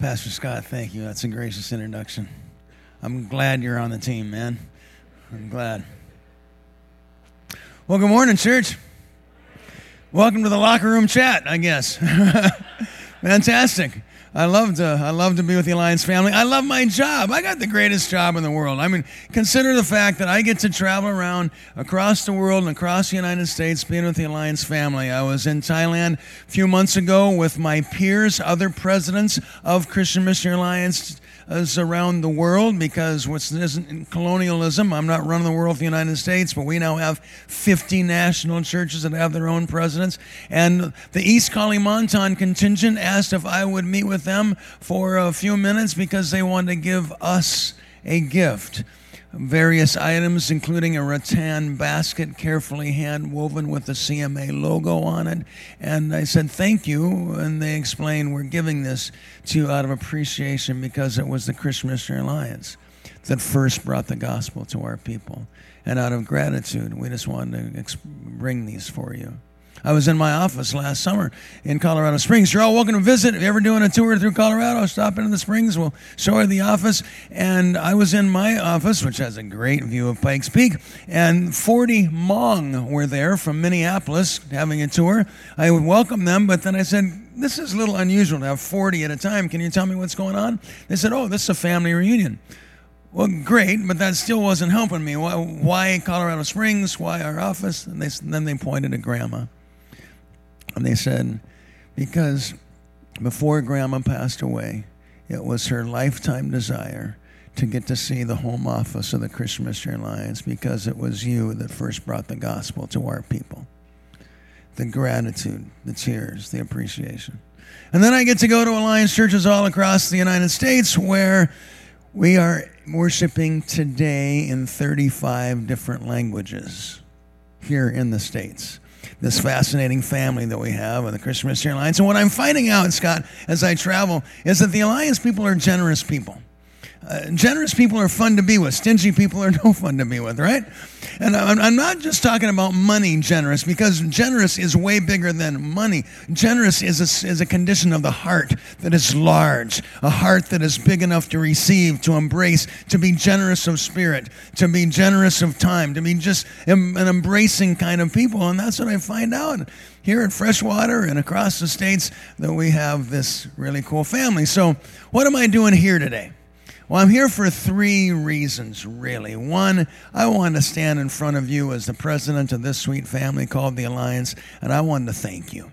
Pastor 0.00 0.30
Scott, 0.30 0.64
thank 0.64 0.94
you. 0.94 1.02
That's 1.02 1.24
a 1.24 1.28
gracious 1.28 1.72
introduction. 1.72 2.26
I'm 3.02 3.28
glad 3.28 3.62
you're 3.62 3.78
on 3.78 3.90
the 3.90 3.98
team, 3.98 4.30
man. 4.30 4.58
I'm 5.30 5.50
glad. 5.50 5.84
Well, 7.86 7.98
good 7.98 8.08
morning, 8.08 8.36
church. 8.36 8.78
Welcome 10.10 10.42
to 10.44 10.48
the 10.48 10.56
locker 10.56 10.88
room 10.88 11.06
chat, 11.06 11.42
I 11.44 11.58
guess. 11.58 11.96
Fantastic. 13.20 14.00
I 14.32 14.44
love 14.44 14.76
to 14.76 14.84
I 14.84 15.10
love 15.10 15.36
to 15.36 15.42
be 15.42 15.56
with 15.56 15.64
the 15.64 15.72
Alliance 15.72 16.04
family. 16.04 16.30
I 16.30 16.44
love 16.44 16.64
my 16.64 16.86
job. 16.86 17.32
I 17.32 17.42
got 17.42 17.58
the 17.58 17.66
greatest 17.66 18.10
job 18.10 18.36
in 18.36 18.44
the 18.44 18.50
world. 18.50 18.78
I 18.78 18.86
mean, 18.86 19.04
consider 19.32 19.74
the 19.74 19.82
fact 19.82 20.18
that 20.18 20.28
I 20.28 20.42
get 20.42 20.60
to 20.60 20.68
travel 20.68 21.08
around 21.08 21.50
across 21.74 22.24
the 22.24 22.32
world 22.32 22.62
and 22.62 22.76
across 22.76 23.10
the 23.10 23.16
United 23.16 23.46
States 23.48 23.82
being 23.82 24.04
with 24.04 24.14
the 24.14 24.24
Alliance 24.24 24.62
family. 24.62 25.10
I 25.10 25.22
was 25.22 25.48
in 25.48 25.62
Thailand 25.62 26.14
a 26.14 26.50
few 26.50 26.68
months 26.68 26.96
ago 26.96 27.30
with 27.30 27.58
my 27.58 27.80
peers, 27.80 28.40
other 28.40 28.70
presidents 28.70 29.40
of 29.64 29.88
Christian 29.88 30.24
Missionary 30.24 30.58
Alliance 30.58 31.20
around 31.50 32.20
the 32.20 32.28
world 32.28 32.78
because 32.78 33.26
what's 33.26 33.50
isn't 33.50 34.10
colonialism. 34.10 34.92
I'm 34.92 35.06
not 35.06 35.26
running 35.26 35.44
the 35.44 35.52
world 35.52 35.76
for 35.76 35.80
the 35.80 35.84
United 35.84 36.16
States, 36.16 36.54
but 36.54 36.64
we 36.64 36.78
now 36.78 36.96
have 36.96 37.18
50 37.18 38.04
national 38.04 38.62
churches 38.62 39.02
that 39.02 39.12
have 39.12 39.32
their 39.32 39.48
own 39.48 39.66
presidents. 39.66 40.18
And 40.48 40.92
the 41.12 41.22
East 41.22 41.50
Kalimantan 41.50 42.38
contingent 42.38 42.98
asked 42.98 43.32
if 43.32 43.44
I 43.44 43.64
would 43.64 43.84
meet 43.84 44.04
with 44.04 44.24
them 44.24 44.56
for 44.80 45.16
a 45.16 45.32
few 45.32 45.56
minutes 45.56 45.92
because 45.94 46.30
they 46.30 46.42
wanted 46.42 46.68
to 46.68 46.76
give 46.76 47.12
us 47.20 47.74
a 48.04 48.20
gift 48.20 48.84
various 49.32 49.96
items, 49.96 50.50
including 50.50 50.96
a 50.96 51.02
rattan 51.02 51.76
basket 51.76 52.36
carefully 52.36 52.92
hand 52.92 53.32
woven 53.32 53.68
with 53.68 53.86
the 53.86 53.92
CMA 53.92 54.60
logo 54.60 54.98
on 55.00 55.26
it. 55.26 55.46
And 55.78 56.14
I 56.14 56.24
said, 56.24 56.50
Thank 56.50 56.86
you. 56.86 57.32
And 57.32 57.62
they 57.62 57.76
explained, 57.76 58.34
We're 58.34 58.42
giving 58.42 58.82
this 58.82 59.12
to 59.46 59.58
you 59.58 59.70
out 59.70 59.84
of 59.84 59.90
appreciation 59.90 60.80
because 60.80 61.18
it 61.18 61.26
was 61.26 61.46
the 61.46 61.54
Christian 61.54 61.90
Missionary 61.90 62.24
Alliance 62.24 62.76
that 63.24 63.40
first 63.40 63.84
brought 63.84 64.06
the 64.06 64.16
gospel 64.16 64.64
to 64.66 64.82
our 64.82 64.96
people. 64.96 65.46
And 65.86 65.98
out 65.98 66.12
of 66.12 66.24
gratitude, 66.24 66.94
we 66.94 67.08
just 67.08 67.28
wanted 67.28 67.86
to 67.86 67.98
bring 68.04 68.66
these 68.66 68.88
for 68.88 69.14
you. 69.14 69.38
I 69.82 69.92
was 69.92 70.08
in 70.08 70.18
my 70.18 70.32
office 70.32 70.74
last 70.74 71.02
summer 71.02 71.30
in 71.64 71.78
Colorado 71.78 72.18
Springs. 72.18 72.52
You're 72.52 72.62
all 72.62 72.74
welcome 72.74 72.94
to 72.94 73.00
visit. 73.00 73.34
If 73.34 73.40
you're 73.40 73.48
ever 73.48 73.60
doing 73.60 73.82
a 73.82 73.88
tour 73.88 74.18
through 74.18 74.32
Colorado, 74.32 74.84
stop 74.86 75.16
into 75.16 75.30
the 75.30 75.38
Springs. 75.38 75.78
We'll 75.78 75.94
show 76.16 76.38
you 76.40 76.46
the 76.46 76.60
office. 76.60 77.02
And 77.30 77.78
I 77.78 77.94
was 77.94 78.12
in 78.12 78.28
my 78.28 78.58
office, 78.58 79.02
which 79.02 79.16
has 79.18 79.38
a 79.38 79.42
great 79.42 79.82
view 79.84 80.08
of 80.08 80.20
Pikes 80.20 80.50
Peak, 80.50 80.74
and 81.08 81.54
40 81.54 82.08
Hmong 82.08 82.90
were 82.90 83.06
there 83.06 83.36
from 83.36 83.60
Minneapolis 83.62 84.40
having 84.50 84.82
a 84.82 84.88
tour. 84.88 85.26
I 85.56 85.70
would 85.70 85.84
welcome 85.84 86.26
them, 86.26 86.46
but 86.46 86.62
then 86.62 86.76
I 86.76 86.82
said, 86.82 87.04
This 87.36 87.58
is 87.58 87.72
a 87.72 87.76
little 87.76 87.96
unusual 87.96 88.40
to 88.40 88.46
have 88.46 88.60
40 88.60 89.04
at 89.04 89.10
a 89.10 89.16
time. 89.16 89.48
Can 89.48 89.62
you 89.62 89.70
tell 89.70 89.86
me 89.86 89.94
what's 89.94 90.14
going 90.14 90.36
on? 90.36 90.60
They 90.88 90.96
said, 90.96 91.12
Oh, 91.12 91.26
this 91.26 91.44
is 91.44 91.48
a 91.48 91.54
family 91.54 91.94
reunion. 91.94 92.38
Well, 93.12 93.28
great, 93.44 93.80
but 93.88 93.98
that 93.98 94.14
still 94.14 94.40
wasn't 94.40 94.72
helping 94.72 95.04
me. 95.04 95.16
Why, 95.16 95.34
why 95.34 96.02
Colorado 96.04 96.42
Springs? 96.42 97.00
Why 97.00 97.22
our 97.22 97.40
office? 97.40 97.86
And, 97.86 98.00
they, 98.00 98.08
then 98.22 98.44
they 98.44 98.54
pointed 98.54 98.94
at 98.94 99.02
Grandma. 99.02 99.46
And 100.74 100.86
they 100.86 100.94
said, 100.94 101.40
because 101.96 102.54
before 103.20 103.60
Grandma 103.60 104.00
passed 104.00 104.42
away, 104.42 104.84
it 105.28 105.44
was 105.44 105.68
her 105.68 105.84
lifetime 105.84 106.50
desire 106.50 107.16
to 107.56 107.66
get 107.66 107.86
to 107.88 107.96
see 107.96 108.24
the 108.24 108.36
home 108.36 108.66
office 108.66 109.12
of 109.12 109.20
the 109.20 109.28
Christian 109.28 109.64
Missionary 109.64 110.00
Alliance 110.00 110.42
because 110.42 110.86
it 110.86 110.96
was 110.96 111.24
you 111.24 111.54
that 111.54 111.70
first 111.70 112.06
brought 112.06 112.28
the 112.28 112.36
gospel 112.36 112.86
to 112.88 113.06
our 113.06 113.22
people. 113.22 113.66
The 114.76 114.86
gratitude, 114.86 115.66
the 115.84 115.92
tears, 115.92 116.50
the 116.50 116.60
appreciation. 116.60 117.38
And 117.92 118.02
then 118.02 118.14
I 118.14 118.24
get 118.24 118.38
to 118.38 118.48
go 118.48 118.64
to 118.64 118.70
Alliance 118.70 119.14
churches 119.14 119.46
all 119.46 119.66
across 119.66 120.10
the 120.10 120.16
United 120.16 120.48
States 120.48 120.96
where 120.96 121.52
we 122.14 122.36
are 122.36 122.64
worshiping 122.92 123.62
today 123.62 124.48
in 124.48 124.66
35 124.66 125.66
different 125.66 126.06
languages 126.06 127.00
here 127.62 127.88
in 127.88 128.10
the 128.10 128.18
States 128.18 128.79
this 129.20 129.38
fascinating 129.38 130.02
family 130.02 130.46
that 130.46 130.58
we 130.58 130.70
have 130.72 131.04
with 131.04 131.12
the 131.12 131.18
Christian 131.18 131.48
Missionary 131.48 131.78
Alliance. 131.78 131.98
And 131.98 132.06
what 132.06 132.16
I'm 132.16 132.28
finding 132.28 132.68
out, 132.68 132.92
Scott, 132.92 133.24
as 133.48 133.62
I 133.62 133.74
travel, 133.74 134.22
is 134.44 134.60
that 134.60 134.72
the 134.72 134.80
Alliance 134.80 135.18
people 135.18 135.46
are 135.46 135.54
generous 135.54 136.02
people. 136.02 136.38
Uh, 137.06 137.30
generous 137.30 137.72
people 137.72 137.98
are 137.98 138.10
fun 138.10 138.36
to 138.36 138.42
be 138.42 138.58
with. 138.58 138.74
Stingy 138.74 139.10
people 139.10 139.42
are 139.42 139.50
no 139.64 139.72
fun 139.72 139.96
to 139.98 140.04
be 140.04 140.20
with, 140.20 140.38
right? 140.38 140.62
And 141.18 141.34
I'm, 141.34 141.58
I'm, 141.58 141.76
not 141.76 141.98
just 141.98 142.22
talking 142.22 142.50
about 142.50 142.72
money 142.72 143.18
generous, 143.20 143.64
because 143.64 144.00
generous 144.00 144.58
is 144.58 144.76
way 144.76 145.00
bigger 145.00 145.32
than 145.32 145.62
money. 145.62 146.04
Generous 146.32 146.82
is 146.82 147.00
a, 147.00 147.26
is 147.26 147.40
a 147.40 147.46
condition 147.46 147.94
of 147.94 148.02
the 148.02 148.10
heart 148.10 148.52
that 148.80 148.92
is 148.92 149.14
large, 149.14 149.82
a 150.02 150.10
heart 150.10 150.46
that 150.50 150.60
is 150.60 150.76
big 150.76 151.02
enough 151.02 151.30
to 151.30 151.38
receive, 151.38 152.02
to 152.02 152.12
embrace, 152.12 152.66
to 152.90 152.98
be 152.98 153.12
generous 153.12 153.66
of 153.66 153.80
spirit, 153.80 154.28
to 154.56 154.68
be 154.68 154.84
generous 154.84 155.40
of 155.40 155.58
time, 155.58 155.94
to 155.94 156.02
be 156.02 156.14
just 156.14 156.46
an 156.66 156.96
embracing 156.98 157.76
kind 157.76 158.02
of 158.02 158.12
people. 158.12 158.46
And 158.48 158.60
that's 158.60 158.78
what 158.78 158.88
I 158.88 158.98
find 158.98 159.32
out 159.32 159.70
here 160.02 160.20
at 160.20 160.34
Freshwater 160.34 161.04
and 161.04 161.18
across 161.18 161.60
the 161.60 161.68
states 161.68 162.10
that 162.38 162.52
we 162.52 162.70
have 162.70 163.08
this 163.08 163.48
really 163.56 163.80
cool 163.80 164.04
family. 164.04 164.44
So, 164.44 164.76
what 165.10 165.26
am 165.26 165.34
I 165.34 165.46
doing 165.46 165.74
here 165.74 165.98
today? 165.98 166.32
Well, 166.90 167.00
I'm 167.00 167.08
here 167.08 167.28
for 167.28 167.48
three 167.50 168.10
reasons, 168.10 168.84
really. 168.84 169.36
One, 169.36 169.86
I 170.12 170.26
want 170.26 170.56
to 170.56 170.60
stand 170.60 170.98
in 170.98 171.08
front 171.08 171.36
of 171.36 171.48
you 171.48 171.72
as 171.72 171.86
the 171.86 171.94
president 171.94 172.50
of 172.50 172.62
this 172.62 172.78
sweet 172.78 173.06
family 173.06 173.46
called 173.46 173.76
the 173.76 173.84
Alliance, 173.84 174.34
and 174.60 174.72
I 174.72 174.80
want 174.80 175.06
to 175.06 175.12
thank 175.12 175.52
you. 175.52 175.70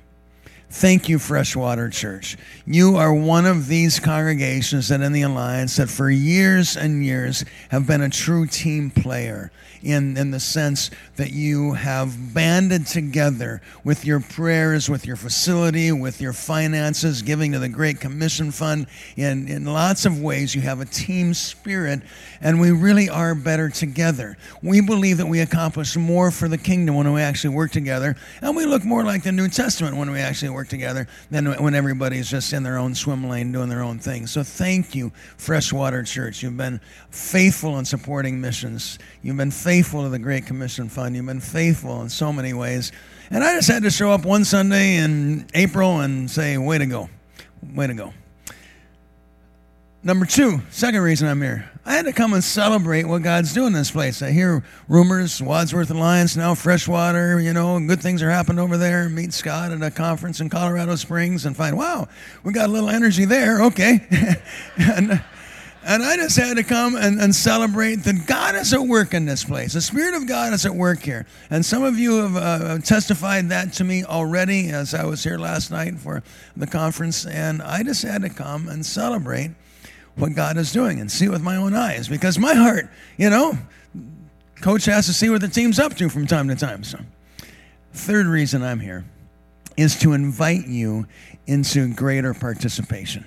Thank 0.69 1.09
you, 1.09 1.17
Freshwater 1.17 1.89
Church. 1.89 2.37
You 2.67 2.97
are 2.97 3.11
one 3.11 3.47
of 3.47 3.67
these 3.67 3.99
congregations 3.99 4.89
that 4.89 5.01
in 5.01 5.11
the 5.11 5.23
Alliance 5.23 5.77
that 5.77 5.89
for 5.89 6.11
years 6.11 6.77
and 6.77 7.03
years 7.03 7.43
have 7.69 7.87
been 7.87 8.01
a 8.01 8.09
true 8.11 8.45
team 8.45 8.91
player 8.91 9.51
in, 9.81 10.17
in 10.17 10.31
the 10.31 10.39
sense 10.39 10.89
that 11.15 11.31
you 11.31 11.73
have 11.73 12.33
banded 12.33 12.87
together 12.87 13.61
with 13.83 14.05
your 14.05 14.19
prayers, 14.19 14.89
with 14.89 15.05
your 15.05 15.15
facility, 15.15 15.91
with 15.91 16.21
your 16.21 16.33
finances, 16.33 17.21
giving 17.21 17.51
to 17.51 17.59
the 17.59 17.69
Great 17.69 17.99
Commission 17.99 18.51
Fund. 18.51 18.87
In, 19.15 19.47
in 19.47 19.65
lots 19.65 20.05
of 20.05 20.21
ways, 20.21 20.53
you 20.55 20.61
have 20.61 20.81
a 20.81 20.85
team 20.85 21.33
spirit, 21.33 22.01
and 22.41 22.59
we 22.59 22.71
really 22.71 23.09
are 23.09 23.35
better 23.35 23.69
together. 23.69 24.37
We 24.61 24.81
believe 24.81 25.17
that 25.17 25.27
we 25.27 25.41
accomplish 25.41 25.95
more 25.95 26.31
for 26.31 26.47
the 26.47 26.57
kingdom 26.57 26.95
when 26.95 27.11
we 27.11 27.21
actually 27.21 27.55
work 27.55 27.71
together, 27.71 28.15
and 28.41 28.55
we 28.55 28.65
look 28.65 28.83
more 28.83 29.03
like 29.03 29.23
the 29.23 29.31
New 29.31 29.47
Testament 29.47 29.97
when 29.97 30.11
we 30.11 30.19
actually 30.19 30.49
work 30.49 30.67
together 30.67 31.07
than 31.31 31.45
when 31.61 31.73
everybody's 31.73 32.29
just 32.29 32.53
in 32.53 32.63
their 32.63 32.77
own 32.77 32.95
swim 32.95 33.27
lane 33.29 33.51
doing 33.51 33.69
their 33.69 33.83
own 33.83 33.99
thing. 33.99 34.27
So 34.27 34.43
thank 34.43 34.95
you, 34.95 35.11
Freshwater 35.37 36.03
Church. 36.03 36.43
You've 36.43 36.57
been 36.57 36.79
faithful 37.09 37.79
in 37.79 37.85
supporting 37.85 38.39
missions. 38.39 38.99
You've 39.21 39.37
been 39.37 39.51
faithful 39.67 40.03
to 40.03 40.07
the 40.07 40.17
Great 40.17 40.45
Commission 40.45 40.87
Fund. 40.87 41.13
You've 41.13 41.25
been 41.25 41.41
faithful 41.41 42.01
in 42.01 42.07
so 42.07 42.31
many 42.31 42.53
ways. 42.53 42.93
And 43.29 43.43
I 43.43 43.53
just 43.53 43.67
had 43.67 43.83
to 43.83 43.89
show 43.89 44.11
up 44.11 44.23
one 44.23 44.45
Sunday 44.45 44.95
in 44.95 45.45
April 45.53 45.99
and 45.99 46.31
say, 46.31 46.57
way 46.57 46.77
to 46.77 46.85
go. 46.85 47.09
Way 47.75 47.87
to 47.87 47.93
go. 47.93 48.13
Number 50.03 50.25
two, 50.25 50.61
second 50.69 51.01
reason 51.01 51.27
I'm 51.27 51.41
here. 51.41 51.69
I 51.85 51.95
had 51.95 52.05
to 52.05 52.13
come 52.13 52.31
and 52.31 52.41
celebrate 52.41 53.03
what 53.03 53.23
God's 53.23 53.53
doing 53.53 53.67
in 53.67 53.73
this 53.73 53.91
place. 53.91 54.21
I 54.21 54.31
hear 54.31 54.63
rumors, 54.87 55.41
Wadsworth 55.41 55.91
Alliance, 55.91 56.37
now 56.37 56.55
Freshwater, 56.55 57.37
you 57.37 57.51
know, 57.51 57.77
good 57.85 58.01
things 58.01 58.23
are 58.23 58.29
happening 58.29 58.59
over 58.59 58.77
there. 58.77 59.09
Meet 59.09 59.33
Scott 59.33 59.73
at 59.73 59.81
a 59.81 59.91
conference 59.91 60.39
in 60.39 60.49
Colorado 60.49 60.95
Springs 60.95 61.45
and 61.45 61.57
find, 61.57 61.77
wow, 61.77 62.07
we 62.45 62.53
got 62.53 62.69
a 62.69 62.71
little 62.71 62.89
energy 62.89 63.25
there. 63.25 63.63
Okay. 63.63 63.99
and, 64.77 65.21
and 65.87 66.03
I 66.03 66.17
just 66.17 66.35
had 66.35 66.57
to 66.57 66.63
come 66.63 66.97
and, 66.97 67.17
and 67.21 67.33
celebrate 67.33 68.03
that 68.03 68.27
God 68.27 68.55
is 68.55 68.73
at 68.73 68.81
work 68.81 69.13
in 69.13 69.25
this 69.25 69.45
place. 69.45 69.71
The 69.71 69.79
Spirit 69.79 70.15
of 70.15 70.27
God 70.27 70.51
is 70.51 70.65
at 70.65 70.75
work 70.75 70.99
here. 70.99 71.25
And 71.49 71.65
some 71.65 71.81
of 71.85 71.97
you 71.97 72.17
have 72.23 72.35
uh, 72.35 72.79
testified 72.79 73.47
that 73.49 73.71
to 73.73 73.85
me 73.85 74.03
already 74.03 74.67
as 74.67 74.93
I 74.93 75.05
was 75.05 75.23
here 75.23 75.37
last 75.37 75.71
night 75.71 75.97
for 75.97 76.23
the 76.57 76.67
conference. 76.67 77.25
And 77.25 77.61
I 77.61 77.83
just 77.83 78.03
had 78.03 78.21
to 78.23 78.29
come 78.29 78.67
and 78.67 78.85
celebrate 78.85 79.51
what 80.17 80.35
God 80.35 80.57
is 80.57 80.73
doing 80.73 80.99
and 80.99 81.09
see 81.09 81.29
with 81.29 81.41
my 81.41 81.55
own 81.55 81.73
eyes 81.73 82.09
because 82.09 82.37
my 82.37 82.53
heart, 82.53 82.89
you 83.15 83.29
know, 83.29 83.57
coach 84.59 84.83
has 84.85 85.05
to 85.05 85.13
see 85.13 85.29
what 85.29 85.39
the 85.39 85.47
team's 85.47 85.79
up 85.79 85.95
to 85.95 86.09
from 86.09 86.27
time 86.27 86.49
to 86.49 86.55
time. 86.57 86.83
So, 86.83 86.99
third 87.93 88.25
reason 88.25 88.61
I'm 88.61 88.81
here 88.81 89.05
is 89.77 89.97
to 89.99 90.11
invite 90.11 90.67
you 90.67 91.07
into 91.45 91.93
greater 91.93 92.33
participation. 92.33 93.23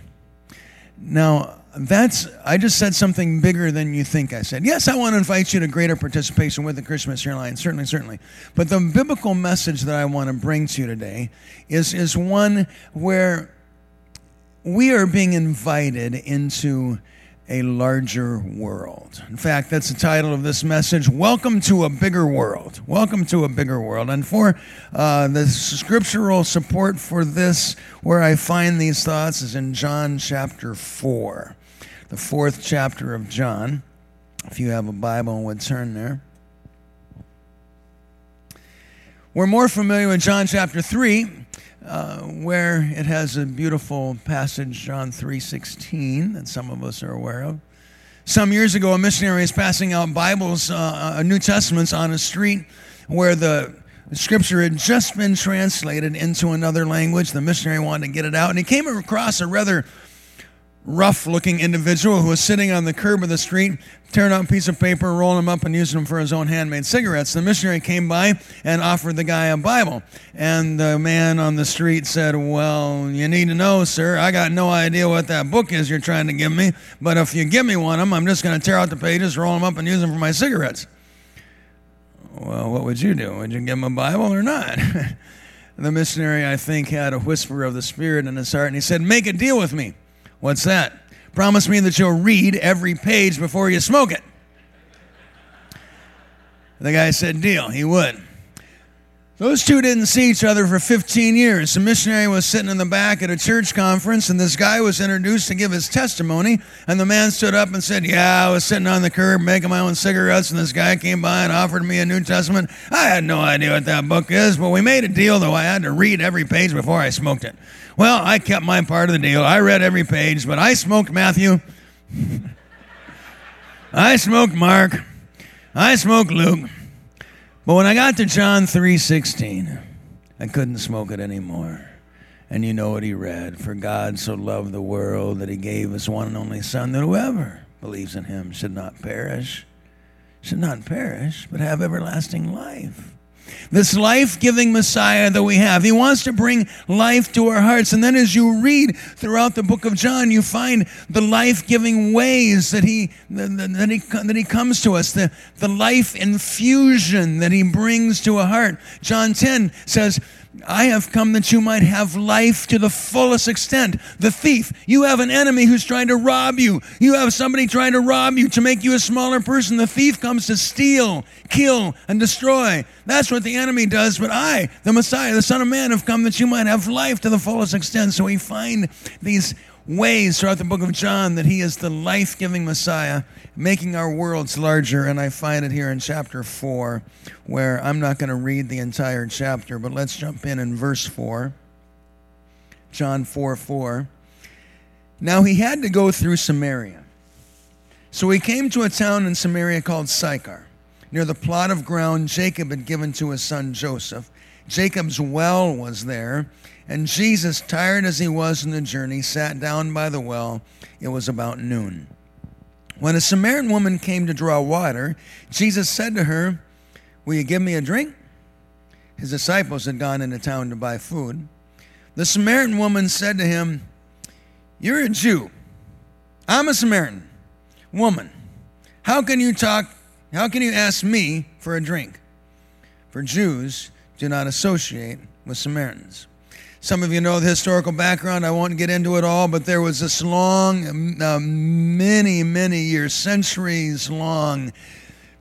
Now, 0.99 1.60
that's 1.77 2.27
I 2.45 2.57
just 2.57 2.79
said 2.79 2.95
something 2.95 3.41
bigger 3.41 3.71
than 3.71 3.95
you 3.95 4.05
think 4.05 4.33
I 4.33 4.43
said. 4.43 4.65
Yes, 4.65 4.89
I 4.89 4.97
want 4.97 5.13
to 5.13 5.19
invite 5.19 5.53
you 5.53 5.61
to 5.61 5.69
greater 5.69 5.97
participation 5.97 6.65
with 6.65 6.77
the 6.77 6.83
Christmas 6.83 7.25
Alliance, 7.25 7.63
certainly, 7.63 7.87
certainly. 7.87 8.19
But 8.55 8.69
the 8.69 8.81
biblical 8.81 9.35
message 9.35 9.83
that 9.83 9.95
I 9.95 10.05
want 10.05 10.29
to 10.29 10.35
bring 10.35 10.67
to 10.67 10.81
you 10.81 10.87
today 10.87 11.31
is, 11.69 11.95
is 11.95 12.17
one 12.17 12.67
where 12.93 13.55
we 14.65 14.93
are 14.93 15.07
being 15.07 15.33
invited 15.33 16.15
into 16.15 16.99
a 17.49 17.63
larger 17.63 18.39
world. 18.39 19.23
In 19.29 19.37
fact, 19.37 19.71
that's 19.71 19.91
the 19.91 19.99
title 19.99 20.33
of 20.33 20.45
this 20.45 20.63
message 20.63 21.09
Welcome 21.09 21.61
to 21.63 21.85
a 21.85 21.89
Bigger 21.89 22.25
World. 22.25 22.81
Welcome 22.87 23.25
to 23.27 23.45
a 23.45 23.49
Bigger 23.49 23.81
World. 23.81 24.09
And 24.09 24.25
for 24.25 24.59
uh, 24.95 25.27
the 25.27 25.47
scriptural 25.47 26.45
support 26.45 26.99
for 26.99 27.25
this, 27.25 27.75
where 28.03 28.23
I 28.23 28.37
find 28.37 28.81
these 28.81 29.03
thoughts 29.03 29.43
is 29.43 29.57
in 29.57 29.75
John 29.75 30.19
chapter 30.19 30.77
4, 30.77 31.57
the 32.11 32.17
fourth 32.17 32.61
chapter 32.61 33.15
of 33.15 33.29
John. 33.29 33.85
If 34.47 34.59
you 34.59 34.71
have 34.71 34.89
a 34.89 34.93
Bible, 34.93 35.37
and 35.37 35.45
would 35.45 35.61
turn 35.61 35.95
there. 35.95 36.21
We're 39.33 39.47
more 39.47 39.69
familiar 39.69 40.09
with 40.09 40.21
John 40.21 40.49
chapter 40.49 40.83
3 40.83 41.31
uh, 41.87 42.19
where 42.23 42.83
it 42.83 43.07
has 43.07 43.37
a 43.37 43.47
beautiful 43.47 44.17
passage, 44.25 44.73
John 44.81 45.13
3.16, 45.13 46.35
that 46.35 46.49
some 46.49 46.69
of 46.69 46.83
us 46.83 47.05
are 47.05 47.13
aware 47.13 47.45
of. 47.45 47.61
Some 48.25 48.53
years 48.53 48.75
ago, 48.75 48.93
a 48.93 48.99
missionary 48.99 49.43
was 49.43 49.53
passing 49.53 49.93
out 49.93 50.13
Bibles, 50.13 50.69
uh, 50.69 51.15
uh, 51.19 51.23
New 51.23 51.39
Testaments, 51.39 51.93
on 51.93 52.11
a 52.11 52.19
street 52.19 52.67
where 53.07 53.37
the 53.37 53.73
scripture 54.13 54.63
had 54.63 54.77
just 54.77 55.17
been 55.17 55.37
translated 55.37 56.17
into 56.17 56.49
another 56.49 56.85
language. 56.87 57.31
The 57.31 57.41
missionary 57.41 57.79
wanted 57.79 58.09
to 58.09 58.13
get 58.13 58.25
it 58.25 58.35
out, 58.35 58.51
and 58.51 58.59
he 58.59 58.65
came 58.65 58.89
across 58.89 59.41
a 59.41 59.47
rather 59.47 59.85
rough 60.85 61.27
looking 61.27 61.61
individual 61.61 62.23
who 62.23 62.29
was 62.29 62.41
sitting 62.41 62.71
on 62.71 62.85
the 62.85 62.93
curb 62.93 63.23
of 63.23 63.29
the 63.29 63.37
street, 63.37 63.79
tearing 64.13 64.33
out 64.33 64.45
a 64.45 64.49
piece 64.49 64.67
of 64.67 64.81
paper, 64.81 65.13
rolling 65.13 65.37
them 65.37 65.49
up, 65.49 65.65
and 65.65 65.75
using 65.75 65.99
them 65.99 66.07
for 66.07 66.19
his 66.19 66.33
own 66.33 66.47
handmade 66.47 66.87
cigarettes. 66.87 67.33
The 67.33 67.43
missionary 67.43 67.81
came 67.81 68.09
by 68.09 68.35
and 68.65 68.83
offered 68.83 69.17
the 69.17 69.25
guy 69.25 69.47
a 69.47 69.57
Bible. 69.57 70.03
And 70.35 70.81
the 70.81 70.99
man 70.99 71.39
on 71.39 71.57
the 71.57 71.65
street 71.65 72.07
said, 72.07 72.35
Well, 72.35 73.11
you 73.11 73.29
need 73.29 73.49
to 73.49 73.55
know, 73.55 73.85
sir, 73.85 74.17
I 74.17 74.31
got 74.31 74.53
no 74.53 74.71
idea 74.71 75.09
what 75.09 75.29
that 75.29 75.51
book 75.51 75.73
is 75.73 75.91
you're 75.91 76.01
trying 76.01 76.27
to 76.29 76.33
give 76.33 76.53
me, 76.53 76.73
but 77.01 77.17
if 77.17 77.35
you 77.35 77.45
give 77.45 77.67
me 77.67 77.77
one 77.77 78.01
of 78.01 78.07
them, 78.07 78.15
I'm 78.15 78.27
just 78.27 78.43
going 78.43 78.59
to 78.59 78.65
tear 78.65 78.79
out 78.79 78.91
the 78.91 78.97
pages, 78.97 79.37
roll 79.37 79.55
them 79.55 79.65
up, 79.65 79.77
and 79.77 79.87
use 79.87 80.01
them 80.01 80.13
for 80.13 80.19
my 80.19 80.33
cigarettes. 80.33 80.87
Well, 82.35 82.71
what 82.71 82.85
would 82.85 83.01
you 83.01 83.15
do? 83.15 83.37
Would 83.39 83.53
you 83.53 83.61
give 83.61 83.75
him 83.75 83.85
a 83.85 83.91
Bible 83.91 84.33
or 84.33 84.43
not? 84.43 84.79
the 85.77 85.93
missionary, 85.93 86.47
I 86.47 86.57
think, 86.57 86.89
had 86.89 87.13
a 87.13 87.19
whisper 87.19 87.65
of 87.65 87.75
the 87.75 87.83
Spirit 87.83 88.27
in 88.27 88.37
his 88.37 88.51
heart, 88.53 88.69
and 88.69 88.77
he 88.77 88.81
said, 88.81 89.03
Make 89.03 89.27
a 89.27 89.33
deal 89.33 89.59
with 89.59 89.73
me. 89.73 89.95
What's 90.41 90.65
that? 90.65 90.99
Promise 91.35 91.69
me 91.69 91.81
that 91.81 91.99
you'll 91.99 92.11
read 92.21 92.57
every 92.57 92.95
page 92.95 93.39
before 93.39 93.71
you 93.71 93.81
smoke 93.81 94.13
it. 94.13 94.23
The 96.81 96.93
guy 96.93 97.11
said, 97.11 97.41
Deal. 97.41 97.69
He 97.69 97.85
would. 97.85 98.21
Those 99.41 99.65
two 99.65 99.81
didn't 99.81 100.05
see 100.05 100.31
each 100.31 100.45
other 100.45 100.67
for 100.67 100.79
15 100.79 101.35
years. 101.35 101.73
The 101.73 101.81
missionary 101.81 102.29
was 102.29 102.45
sitting 102.45 102.71
in 102.71 102.77
the 102.77 102.85
back 102.85 103.23
at 103.23 103.31
a 103.31 103.39
church 103.39 103.75
conference, 103.75 104.29
and 104.29 104.39
this 104.39 104.55
guy 104.55 104.83
was 104.83 105.01
introduced 105.01 105.49
to 105.49 105.55
give 105.55 105.71
his 105.71 105.89
testimony. 105.89 106.61
And 106.87 107.01
the 107.01 107.07
man 107.07 107.31
stood 107.31 107.55
up 107.55 107.73
and 107.73 107.83
said, 107.83 108.05
Yeah, 108.05 108.49
I 108.49 108.51
was 108.51 108.65
sitting 108.65 108.87
on 108.87 109.01
the 109.01 109.09
curb 109.09 109.41
making 109.41 109.71
my 109.71 109.79
own 109.79 109.95
cigarettes, 109.95 110.51
and 110.51 110.59
this 110.59 110.73
guy 110.73 110.97
came 110.97 111.23
by 111.23 111.45
and 111.45 111.53
offered 111.53 111.85
me 111.85 112.01
a 112.01 112.05
New 112.05 112.21
Testament. 112.21 112.71
I 112.91 113.05
had 113.05 113.25
no 113.25 113.41
idea 113.41 113.73
what 113.73 113.87
that 113.87 114.07
book 114.07 114.31
is, 114.31 114.59
but 114.59 114.69
we 114.69 114.83
made 114.83 115.05
a 115.05 115.09
deal, 115.09 115.39
though. 115.39 115.55
I 115.55 115.63
had 115.63 115.85
to 115.85 115.91
read 115.91 116.21
every 116.21 116.45
page 116.45 116.75
before 116.75 117.01
I 117.01 117.09
smoked 117.09 117.45
it. 117.45 117.57
Well, 117.97 118.21
I 118.25 118.39
kept 118.39 118.65
my 118.65 118.83
part 118.83 119.09
of 119.09 119.13
the 119.15 119.19
deal. 119.19 119.43
I 119.43 119.61
read 119.61 119.83
every 119.83 120.05
page, 120.05 120.47
but 120.47 120.59
I 120.59 120.75
smoked 120.75 121.11
Matthew. 121.11 121.61
I 123.93 124.17
smoked 124.17 124.55
Mark. 124.55 125.03
I 125.75 125.97
smoked 125.97 126.31
Luke. 126.31 126.71
But 127.67 127.75
when 127.75 127.87
I 127.87 127.95
got 127.95 128.17
to 128.19 128.27
John 128.27 128.65
3:16, 128.65 129.81
I 130.39 130.47
couldn't 130.47 130.79
smoke 130.79 131.11
it 131.11 131.21
anymore. 131.21 131.87
And 132.49 132.65
you 132.65 132.73
know 132.73 132.91
what 132.91 133.05
he 133.05 133.15
read, 133.15 133.61
for 133.61 133.75
God 133.75 134.19
so 134.19 134.35
loved 134.35 134.73
the 134.73 134.83
world 134.83 135.39
that 135.39 135.49
he 135.49 135.57
gave 135.57 135.93
his 135.93 136.09
one 136.09 136.27
and 136.27 136.37
only 136.37 136.63
son 136.63 136.93
that 136.93 137.01
whoever 137.01 137.65
believes 137.81 138.17
in 138.17 138.25
him 138.25 138.51
should 138.51 138.75
not 138.75 139.01
perish, 139.01 139.67
should 140.41 140.59
not 140.59 140.85
perish, 140.85 141.47
but 141.51 141.61
have 141.61 141.81
everlasting 141.81 142.53
life 142.53 143.15
this 143.71 143.97
life 143.97 144.39
giving 144.41 144.73
Messiah 144.73 145.31
that 145.31 145.43
we 145.43 145.57
have. 145.57 145.83
He 145.83 145.93
wants 145.93 146.25
to 146.25 146.33
bring 146.33 146.69
life 146.89 147.33
to 147.33 147.49
our 147.49 147.61
hearts. 147.61 147.93
And 147.93 148.03
then 148.03 148.17
as 148.17 148.35
you 148.35 148.61
read 148.61 148.97
throughout 148.97 149.55
the 149.55 149.63
book 149.63 149.85
of 149.85 149.95
John, 149.95 150.31
you 150.31 150.43
find 150.43 150.87
the 151.09 151.21
life 151.21 151.67
giving 151.67 152.13
ways 152.13 152.71
that 152.71 152.85
he, 152.85 153.11
that, 153.31 153.89
he, 153.91 153.99
that 153.99 154.37
he 154.37 154.45
comes 154.45 154.83
to 154.83 154.95
us, 154.95 155.13
the, 155.13 155.31
the 155.59 155.69
life 155.69 156.15
infusion 156.17 157.39
that 157.39 157.53
he 157.53 157.63
brings 157.63 158.21
to 158.23 158.39
a 158.39 158.47
heart. 158.47 158.79
John 159.03 159.33
10 159.33 159.73
says, 159.87 160.21
I 160.67 160.87
have 160.87 161.13
come 161.13 161.33
that 161.35 161.53
you 161.53 161.61
might 161.61 161.85
have 161.85 162.17
life 162.17 162.67
to 162.69 162.79
the 162.79 162.91
fullest 162.91 163.47
extent. 163.47 163.97
The 164.19 164.33
thief, 164.33 164.73
you 164.85 165.05
have 165.05 165.21
an 165.21 165.31
enemy 165.31 165.65
who's 165.65 165.85
trying 165.85 166.09
to 166.09 166.17
rob 166.17 166.59
you. 166.59 166.81
You 166.99 167.15
have 167.15 167.33
somebody 167.33 167.69
trying 167.69 167.93
to 167.93 168.01
rob 168.01 168.37
you 168.37 168.49
to 168.51 168.61
make 168.61 168.83
you 168.83 168.95
a 168.95 168.99
smaller 168.99 169.41
person. 169.41 169.77
The 169.77 169.87
thief 169.87 170.21
comes 170.21 170.49
to 170.49 170.57
steal, 170.57 171.25
kill, 171.49 171.95
and 172.09 172.19
destroy. 172.19 172.85
That's 173.07 173.31
what 173.31 173.45
the 173.45 173.55
enemy 173.55 173.87
does. 173.87 174.19
But 174.19 174.31
I, 174.33 174.69
the 174.83 174.93
Messiah, 174.93 175.35
the 175.35 175.43
Son 175.43 175.63
of 175.63 175.69
Man, 175.69 175.93
have 175.93 176.05
come 176.05 176.25
that 176.25 176.41
you 176.41 176.49
might 176.49 176.67
have 176.67 176.89
life 176.89 177.21
to 177.21 177.31
the 177.31 177.39
fullest 177.39 177.73
extent. 177.73 178.15
So 178.15 178.25
we 178.25 178.37
find 178.37 178.89
these 179.23 179.55
ways 179.97 180.39
throughout 180.39 180.59
the 180.59 180.65
book 180.65 180.83
of 180.83 180.93
John 180.93 181.35
that 181.35 181.47
he 181.47 181.61
is 181.61 181.77
the 181.77 181.91
life 181.91 182.39
giving 182.39 182.65
Messiah, 182.65 183.25
making 183.57 183.97
our 183.97 184.13
worlds 184.13 184.57
larger. 184.57 185.05
And 185.05 185.19
I 185.19 185.31
find 185.31 185.65
it 185.65 185.73
here 185.73 185.91
in 185.91 185.99
chapter 185.99 186.43
4, 186.43 187.03
where 187.47 187.83
I'm 187.83 187.99
not 187.99 188.19
going 188.19 188.29
to 188.29 188.37
read 188.37 188.69
the 188.69 188.79
entire 188.79 189.27
chapter, 189.27 189.79
but 189.79 189.93
let's 189.93 190.17
jump 190.17 190.47
in 190.47 190.59
in 190.59 190.77
verse 190.77 191.07
4. 191.07 191.53
John 192.93 193.25
4 193.25 193.57
4. 193.57 194.09
Now 195.21 195.43
he 195.43 195.57
had 195.57 195.83
to 195.83 195.91
go 195.91 196.11
through 196.11 196.37
Samaria. 196.37 197.05
So 198.13 198.31
he 198.31 198.41
came 198.41 198.71
to 198.71 198.83
a 198.83 198.89
town 198.89 199.27
in 199.27 199.35
Samaria 199.35 199.83
called 199.83 200.09
Sychar, 200.09 200.67
near 201.13 201.25
the 201.25 201.35
plot 201.35 201.71
of 201.71 201.85
ground 201.85 202.29
Jacob 202.29 202.71
had 202.71 202.87
given 202.87 203.13
to 203.15 203.31
his 203.31 203.43
son 203.43 203.73
Joseph. 203.73 204.31
Jacob's 204.67 205.21
well 205.21 205.75
was 205.75 206.05
there 206.05 206.49
and 206.91 207.07
Jesus, 207.07 207.61
tired 207.61 208.05
as 208.05 208.19
he 208.19 208.27
was 208.27 208.65
in 208.65 208.73
the 208.73 208.81
journey, 208.81 209.23
sat 209.23 209.61
down 209.61 209.95
by 209.95 210.09
the 210.09 210.21
well. 210.21 210.61
It 211.01 211.07
was 211.07 211.29
about 211.29 211.61
noon. 211.61 212.09
When 212.99 213.15
a 213.15 213.21
Samaritan 213.21 213.71
woman 213.71 214.01
came 214.01 214.27
to 214.27 214.35
draw 214.35 214.61
water, 214.61 215.15
Jesus 215.53 215.89
said 215.89 216.17
to 216.17 216.25
her, 216.25 216.61
Will 217.25 217.35
you 217.35 217.45
give 217.45 217.63
me 217.63 217.77
a 217.77 217.81
drink? 217.81 218.13
His 219.17 219.31
disciples 219.31 219.85
had 219.85 220.01
gone 220.01 220.21
into 220.21 220.41
town 220.41 220.69
to 220.71 220.77
buy 220.77 220.99
food. 220.99 221.47
The 222.17 222.27
Samaritan 222.27 222.77
woman 222.77 223.09
said 223.09 223.39
to 223.39 223.45
him, 223.45 223.87
You're 224.81 225.05
a 225.05 225.09
Jew. 225.09 225.49
I'm 226.49 226.67
a 226.67 226.75
Samaritan. 226.75 227.31
Woman, 227.93 228.31
how 229.03 229.23
can 229.23 229.39
you 229.39 229.55
talk? 229.55 229.87
How 230.33 230.49
can 230.49 230.61
you 230.61 230.73
ask 230.73 231.05
me 231.05 231.47
for 231.61 231.77
a 231.77 231.81
drink? 231.81 232.19
For 233.11 233.23
Jews 233.23 233.93
do 234.19 234.29
not 234.29 234.49
associate 234.49 235.21
with 235.47 235.57
Samaritans. 235.57 236.27
Some 236.83 237.03
of 237.03 237.13
you 237.13 237.21
know 237.21 237.41
the 237.41 237.49
historical 237.49 237.93
background. 237.93 238.47
I 238.47 238.51
won't 238.51 238.79
get 238.79 238.89
into 238.89 239.17
it 239.17 239.25
all, 239.25 239.49
but 239.49 239.67
there 239.67 239.83
was 239.83 240.01
this 240.01 240.23
long, 240.23 241.21
uh, 241.21 241.39
many, 241.39 242.43
many 242.43 242.81
years, 242.81 243.13
centuries 243.13 244.09
long 244.09 244.73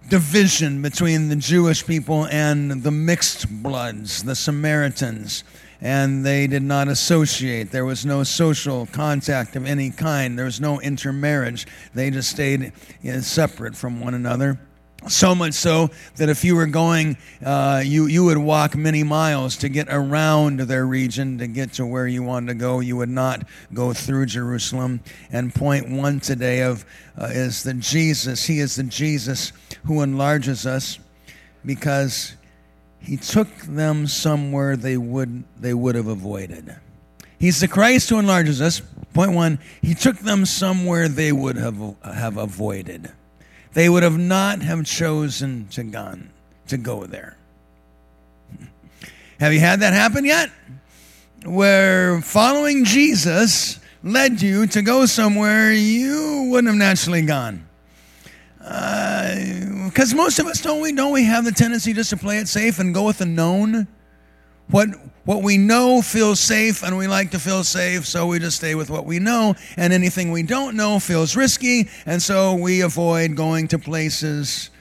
division 0.10 0.81
between 0.81 1.29
the 1.29 1.38
Jewish 1.38 1.86
people 1.86 2.27
and 2.27 2.84
the 2.84 2.91
mixed 2.91 3.48
bloods, 3.63 4.24
the 4.24 4.36
Samaritans. 4.36 5.46
And 5.79 6.25
they 6.25 6.46
did 6.46 6.63
not 6.63 6.89
associate. 6.89 7.72
There 7.72 7.86
was 7.86 8.05
no 8.05 8.24
social 8.24 8.86
contact 8.88 9.55
of 9.55 9.65
any 9.65 9.91
kind. 9.91 10.38
There 10.38 10.43
was 10.43 10.60
no 10.60 10.81
intermarriage. 10.81 11.65
They 11.93 12.12
just 12.12 12.31
stayed 12.31 12.74
separate 13.22 13.77
from 13.77 14.01
one 14.01 14.13
another. 14.13 14.60
So 15.08 15.34
much 15.34 15.53
so 15.53 15.89
that 16.18 16.27
if 16.27 16.44
you 16.44 16.56
were 16.56 16.65
going, 16.65 17.18
uh, 17.44 17.82
you, 17.86 18.08
you 18.08 18.25
would 18.25 18.38
walk 18.38 18.75
many 18.75 19.03
miles 19.03 19.56
to 19.58 19.70
get 19.70 19.88
around 19.89 20.60
their 20.60 20.86
region 20.86 21.38
to 21.38 21.48
get 21.48 21.74
to 21.74 21.86
where 21.86 22.06
you 22.06 22.22
wanted 22.22 22.48
to 22.48 22.53
go. 22.56 22.82
You 22.82 22.98
would 22.98 23.10
not 23.10 23.48
go 23.74 23.94
through 23.94 24.25
Jerusalem. 24.25 25.00
And 25.32 25.56
point 25.56 25.89
one 25.89 26.20
today 26.20 26.63
of 26.63 26.86
uh, 27.18 27.29
is 27.32 27.63
the 27.63 27.75
Jesus, 27.75 28.46
He 28.46 28.60
is 28.60 28.75
the 28.75 28.84
Jesus 28.84 29.53
who 29.86 30.01
enlarges 30.01 30.65
us 30.65 31.00
because 31.65 32.36
He 33.00 33.15
took 33.15 33.48
them 33.60 34.06
somewhere 34.06 34.75
they 34.75 34.98
would, 34.98 35.46
they 35.58 35.74
would 35.74 35.96
have 35.96 36.08
avoided. 36.08 36.75
He's 37.39 37.62
the 37.62 37.70
Christ 37.70 38.10
who 38.10 38.20
enlarges 38.20 38.62
us. 38.62 38.82
Point 39.13 39.32
one, 39.32 39.60
He 39.82 39.96
took 39.96 40.18
them 40.18 40.46
somewhere 40.46 41.08
they 41.08 41.32
would 41.32 41.56
have, 41.56 41.96
have 42.03 42.36
avoided 42.36 43.13
they 43.73 43.89
would 43.89 44.03
have 44.03 44.17
not 44.17 44.61
have 44.61 44.85
chosen 44.85 45.67
to 45.69 45.83
gone 45.83 46.29
to 46.67 46.77
go 46.77 47.05
there. 47.05 47.38
Have 49.39 49.53
you 49.53 49.59
had 49.59 49.79
that 49.79 49.93
happen 49.93 50.25
yet? 50.25 50.49
Where 51.45 52.21
following 52.21 52.83
Jesus 52.83 53.79
led 54.03 54.41
you 54.41 54.67
to 54.67 54.81
go 54.81 55.05
somewhere 55.05 55.71
you 55.71 56.47
wouldn't 56.49 56.67
have 56.67 56.77
naturally 56.77 57.21
gone. 57.21 57.65
Because 58.57 60.13
uh, 60.13 60.15
most 60.15 60.39
of 60.39 60.47
us 60.47 60.61
don't 60.61 60.81
we 60.81 60.91
don't 60.91 61.13
we 61.13 61.23
have 61.23 61.45
the 61.45 61.51
tendency 61.51 61.93
just 61.93 62.09
to 62.09 62.17
play 62.17 62.39
it 62.39 62.47
safe 62.47 62.79
and 62.79 62.93
go 62.93 63.05
with 63.05 63.19
the 63.19 63.25
known. 63.25 63.88
What 64.69 64.89
what 65.25 65.43
we 65.43 65.57
know 65.57 66.01
feels 66.01 66.39
safe 66.39 66.83
and 66.83 66.97
we 66.97 67.05
like 67.05 67.31
to 67.31 67.39
feel 67.39 67.63
safe, 67.63 68.07
so 68.07 68.25
we 68.25 68.39
just 68.39 68.57
stay 68.57 68.73
with 68.73 68.89
what 68.89 69.05
we 69.05 69.19
know. 69.19 69.53
And 69.77 69.93
anything 69.93 70.31
we 70.31 70.41
don't 70.41 70.75
know 70.75 70.97
feels 70.97 71.35
risky, 71.35 71.88
and 72.07 72.19
so 72.19 72.55
we 72.55 72.81
avoid 72.81 73.35
going 73.35 73.67
to 73.67 73.77
places 73.77 74.71